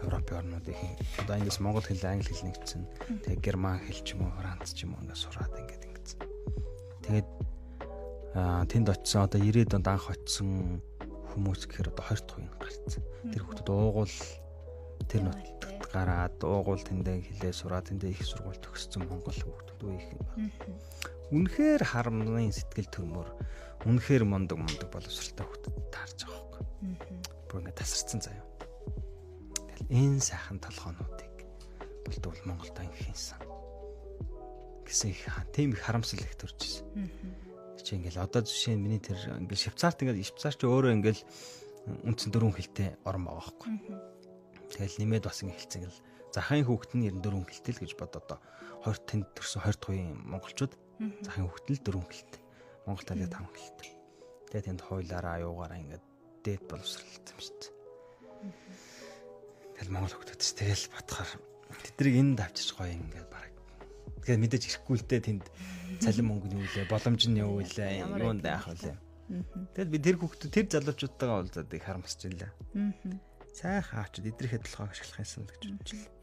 [0.02, 0.76] Европ орнуудын
[1.22, 2.82] одоо ангlis монгол хэл англи хэл нэгдсэн.
[3.22, 6.20] Тэгээ герман хэл ч юм уу франц ч юм уу ингээд сураад ингээд ингэсэн.
[7.06, 7.30] Тэгээд
[8.34, 10.82] аа тэнд очисон одоо 90-ад онд анх очисон
[11.32, 13.04] хүмүүс гэхээр одоо 20 туйн гарцсан.
[13.30, 14.16] Тэр хүмүүс уугуул
[15.06, 20.10] тэр нутагт гараад уугуул тэндээ хилээ сураад тэндээ их сургууль төгссөн монгол хүмүүс үе их
[20.18, 20.52] байна.
[21.32, 23.30] Үнэхээр харамны сэтгэл төрмөр
[23.88, 27.18] үнэхээр мондөг мондөг боловсралтай хүмүүс таарж байгаа байхгүй.
[27.48, 28.51] Бүр ингээд тасарсан заяа
[29.90, 31.34] энэ сайхан толгоонуудыг
[32.06, 33.42] болтвол Монголд анхийнсан
[34.92, 35.24] гэсэн их
[35.56, 36.86] тийм их харамсал их төрж ирсэн.
[37.80, 41.22] Чи ингээл одоо жишээ нь миний тэр ингээл Швейцарт ингээл Швейцар ч өөрөө ингээл
[42.06, 43.72] үндсэн дөрвөн хэлтэй орн байгаа байхгүй.
[44.68, 46.04] Тэгэл нэмээд бас ингээл хэлцэн ингээл
[46.36, 48.38] захын хүүхэд нь 94 хэлтэй л гэж бод одоо
[48.84, 50.74] 20 тэнд төрсэн 20 тугийн монголчууд
[51.24, 52.42] захын хүүхэд нь дөрвөн хэлтэй.
[52.86, 53.90] Монгол талын 5 хэлтэй.
[54.52, 56.06] Тэгээ тэнд хойлоороо аюугаараа ингээд
[56.44, 57.72] дээд боловсралсан юм шүү дээ.
[59.82, 61.42] Тэгэл Монгол хөгтөд ч тэгэл бодохоор
[61.98, 63.54] тэднийг энд авчиж гоё ингээд бараг.
[64.22, 65.46] Тэгэхээр мэдээж ирэхгүй л дээ тэнд
[65.98, 68.94] цалин мөнгө нь юу лээ, боломж нь юу лээ, юунд яах вэ?
[69.74, 72.52] Тэгэл би тэр хөгтөд тэр залуучуудтайгаа уулзаад их харамсаж илээ.
[73.58, 76.14] Сайхан авчид эдрийнхээ толгойг ашиглах юмсан гэж бодчихлоо.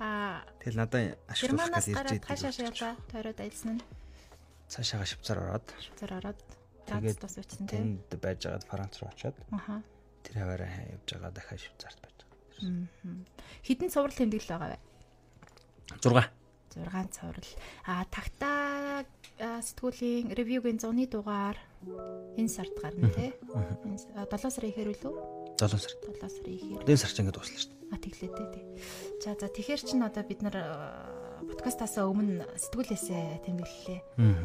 [0.00, 2.24] Аа тэгэл надад ашиглах гэж ирж идэв.
[2.24, 3.84] Хашаа шаалаа тойроод аялсан нь.
[4.72, 5.66] Цаашаага Швейцар ороод.
[5.76, 6.40] Швейцар ороод.
[6.88, 8.00] Тэгээд бас очсон тийм.
[8.00, 9.36] Тэнд байж байгаад Франц руу очоод.
[9.52, 9.84] Аха.
[10.24, 12.11] Тэр хаваараа явж байгаа дахиад Швейцарт
[13.66, 14.78] Хідэн цуврал тэмдэглэл байгаа вэ?
[16.00, 16.30] 6.
[16.78, 17.50] 6 цуврал.
[17.84, 19.04] А тагтаа
[19.38, 21.58] сэтгүүлийн ревюгийн 100-ны дугаар
[22.38, 23.34] энэ сард гарна тий.
[23.50, 25.14] 7 сарын ихээр үлээ.
[25.58, 25.92] 7 сар.
[26.00, 26.80] 7 сарын ихээр.
[26.86, 27.90] Энэ сар ч ингэ дуслаа шүү дээ.
[27.92, 28.64] А теглээ тий.
[29.20, 30.56] За за тэгэхээр чин одоо бид нар
[31.42, 34.00] подкастаас өмнө сэтгүүлээсээ тэмдэглэлээ.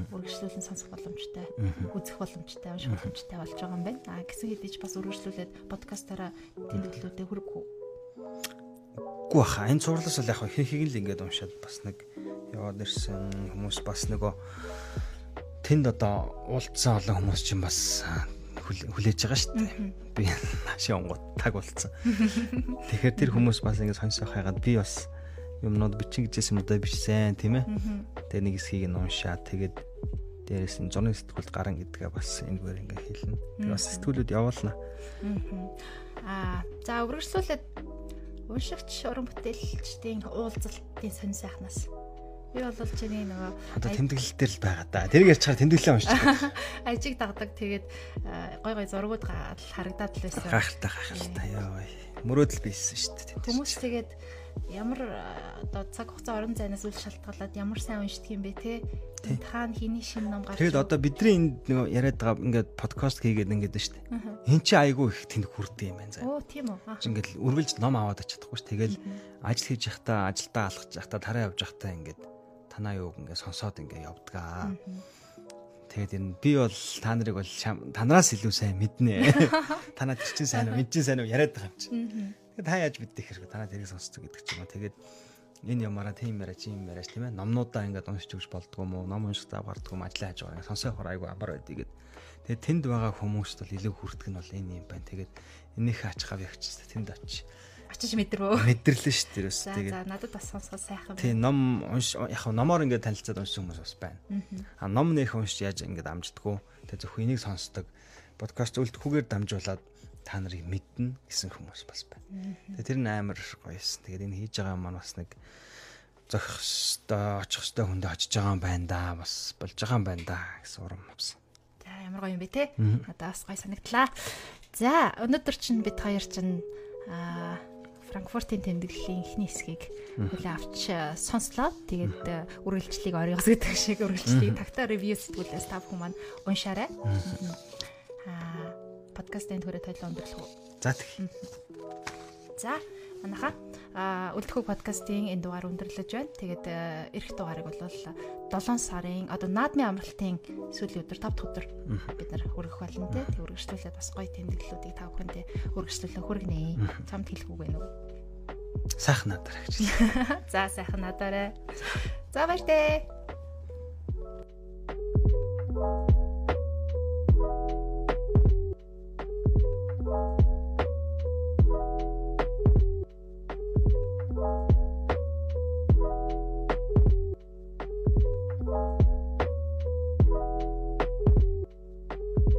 [0.10, 1.46] Үргэлжлүүлэн сонсох боломжтой,
[1.94, 4.02] үзэх боломжтой, унших боломжтой болж байгаа юм байна.
[4.10, 7.77] А гэсэн хэдиж бас үргэлжлүүлээд подкастаараа тэмдэглэлүүдээ хүргэх
[9.28, 9.68] Үгүй баха.
[9.68, 12.04] Энэ цуурлаас л яг хин л ингээд уншаад бас нэг
[12.56, 14.34] яваад ирсэн хүмүүс бас нөгөө
[15.68, 18.08] тэнд одоо уулзсан олон хүмүүс чинь бас
[18.68, 19.72] хүлээж байгаа шүү дээ.
[20.16, 20.24] Би
[20.68, 21.92] наашаа онгот таг болцсон.
[22.88, 25.12] Тэгэхээр тэр хүмүүс бас ингэ сонсох хайгаад би бас
[25.64, 27.66] юмнууд бичин гэжсэн юм да бичсэн тийм ээ.
[28.32, 29.76] Тэгээ нэг хэсгийг нь уншаад тэгээд
[30.48, 33.38] дээрээс нь зуны сэтгүүлд гарan гэдгээ бас энэгээр ингээ хэлнэ.
[33.62, 34.74] Тэгээ бас сэтгүүлүүд явуулна.
[36.24, 37.64] Аа за үргэлжлүүлээд
[38.48, 41.92] уншигч уран бүтээлчдийн уулзалтын сонь сайхнаас
[42.56, 45.12] Би бол чиний нөгөө одоо тэмдэглэл дээр л байгаа да.
[45.12, 46.52] Тэр ярьж чаар тэмдэглэлээ уншиж байгаа.
[46.90, 47.86] Ажиг дагдаг тэгээд
[48.64, 50.48] гой гой зургууд харагдаад л байсан.
[50.48, 51.84] Гайхалтай гайхалтай ёо.
[52.24, 53.46] Мөрөөдөл бийсэн шүү дээ.
[53.52, 54.10] Хүмүүс тэгээд
[54.70, 55.00] ямар
[55.64, 58.74] одоо цаг хугацаа орон зайнаас үл шалтгаалаад ямар сайн уншдаг юм бэ те
[59.36, 63.52] таана хийний шинэ ном гарч Тэгээд одоо бидний энд нэг яриад байгаа ингээд подкаст хийгээд
[63.52, 64.54] ингээд шүү дээ.
[64.54, 66.24] Энд чи айгүй их тэнд хүрдэг юм байна заа.
[66.24, 66.80] Оо тийм үү.
[67.08, 68.64] Ингээд үргэлж ном аваад очихдаггүй ш.
[68.64, 68.96] Тэгэл
[69.44, 72.20] ажил хийж явахдаа ажилдаа алхаж явахдаа тараа явж явахдаа ингээд
[72.72, 74.72] танаа юуг ингээ сонсоод ингээ явдгаа.
[75.92, 77.54] Тэгээд энэ би бол та нарыг бол
[77.96, 79.34] танараас илүү сайн мэднэ.
[79.98, 81.90] Танаа чинь сайн уу, мэд чинь сайн уу яриад байгаа юм чи.
[82.58, 84.74] Тэгээд та яаж мэддэг хэрэг танаа тэрийг сонсдог гэдэг ч юм уу.
[84.74, 84.96] Тэгээд
[85.70, 87.38] энэ ямаараа тийм яриа чи юм яриач тийм ээ.
[87.38, 89.06] Номнуудаа ингээд уншиж өгч болдгоо уу?
[89.06, 90.66] Ном унших зав гардггүй юм ажиллаа хийж байгаа.
[90.66, 91.86] Сонсоо хор айгу амар байдгийг.
[92.50, 95.06] Тэгээд тэнд байгаа хүмүүст бол илүү хүрдэг нь бол энэ юм байна.
[95.06, 95.32] Тэгээд
[95.78, 97.46] энийхээ ач хав ягч тэнд очиж
[97.94, 98.58] очиж мэдрвөө.
[98.66, 99.54] Мэдэрлээ шүү дээ.
[99.54, 101.22] За за надад бас сонсгоо сайхан байна.
[101.22, 104.18] Тийм ном унш яг номоор ингээд танилцаад уншсан хүмүүс бас байна.
[104.82, 106.58] А ном нэх уншиж яаж ингээд амждаггүй.
[106.90, 107.86] Тэгээ зөвхөн энийг сонсдог.
[108.42, 109.82] Подкаст үлдэхүүгээр дамжуулаад
[110.28, 112.60] та нарыг мэднэ гэсэн хүмүүс бас байна.
[112.76, 114.04] Тэгээ тэр нь амар гоёсэн.
[114.04, 115.32] Тэгээд энэ хийж байгаа маань бас нэг
[116.28, 119.16] зохих хөстой очих хөстой хүндээ очиж байгаа юм байна да.
[119.16, 121.40] Бас болж байгаа юм байна да гэсэн урам авсан.
[121.80, 122.64] За ямар гоё юм бэ те.
[122.76, 124.08] Надад бас гоё санагдлаа.
[124.76, 126.60] За өнөөдөр чинь бид хоёр чинь
[127.08, 127.56] аа
[128.12, 129.84] Франкфуртын тэмдэглэлийн эхний хэсгийг
[130.16, 130.80] хүлээ авч
[131.20, 131.72] сонслоо.
[131.88, 136.88] Тэгээд үргэлжлэлийг оройгос гэдэг шиг үргэлжлэлийг тагтаа ревью сэтгүүлээс та бүхэн маань уншаарай.
[138.28, 138.87] Аа
[139.18, 140.50] подкастын төрөй тойлоо өндөрлөх үү?
[140.86, 141.26] За тэгье.
[142.62, 142.78] За
[143.26, 143.50] манайха
[144.38, 146.30] үлдэхүү подкастын энэ дугаар өндөрлөж байна.
[146.38, 146.66] Тэгээд
[147.18, 150.38] эх дугаарыг бол 7 сарын одоо наадмын амралтын
[150.70, 151.66] сүүлийн өдөр 5 дахь өдөр
[152.14, 153.26] бид нар хүргэх болно те.
[153.34, 156.62] Тэг үргэлжлүүлээд бас гоё тэмдэглэлүүдийг та бүхэндээ үргэлжлүүлэн хүргэнэ.
[157.10, 157.90] Цамд хэлэх үг байна уу?
[159.02, 159.76] Сайхан надаар гэж.
[160.54, 161.58] За сайхан надаарай.
[162.34, 163.10] За баяртай.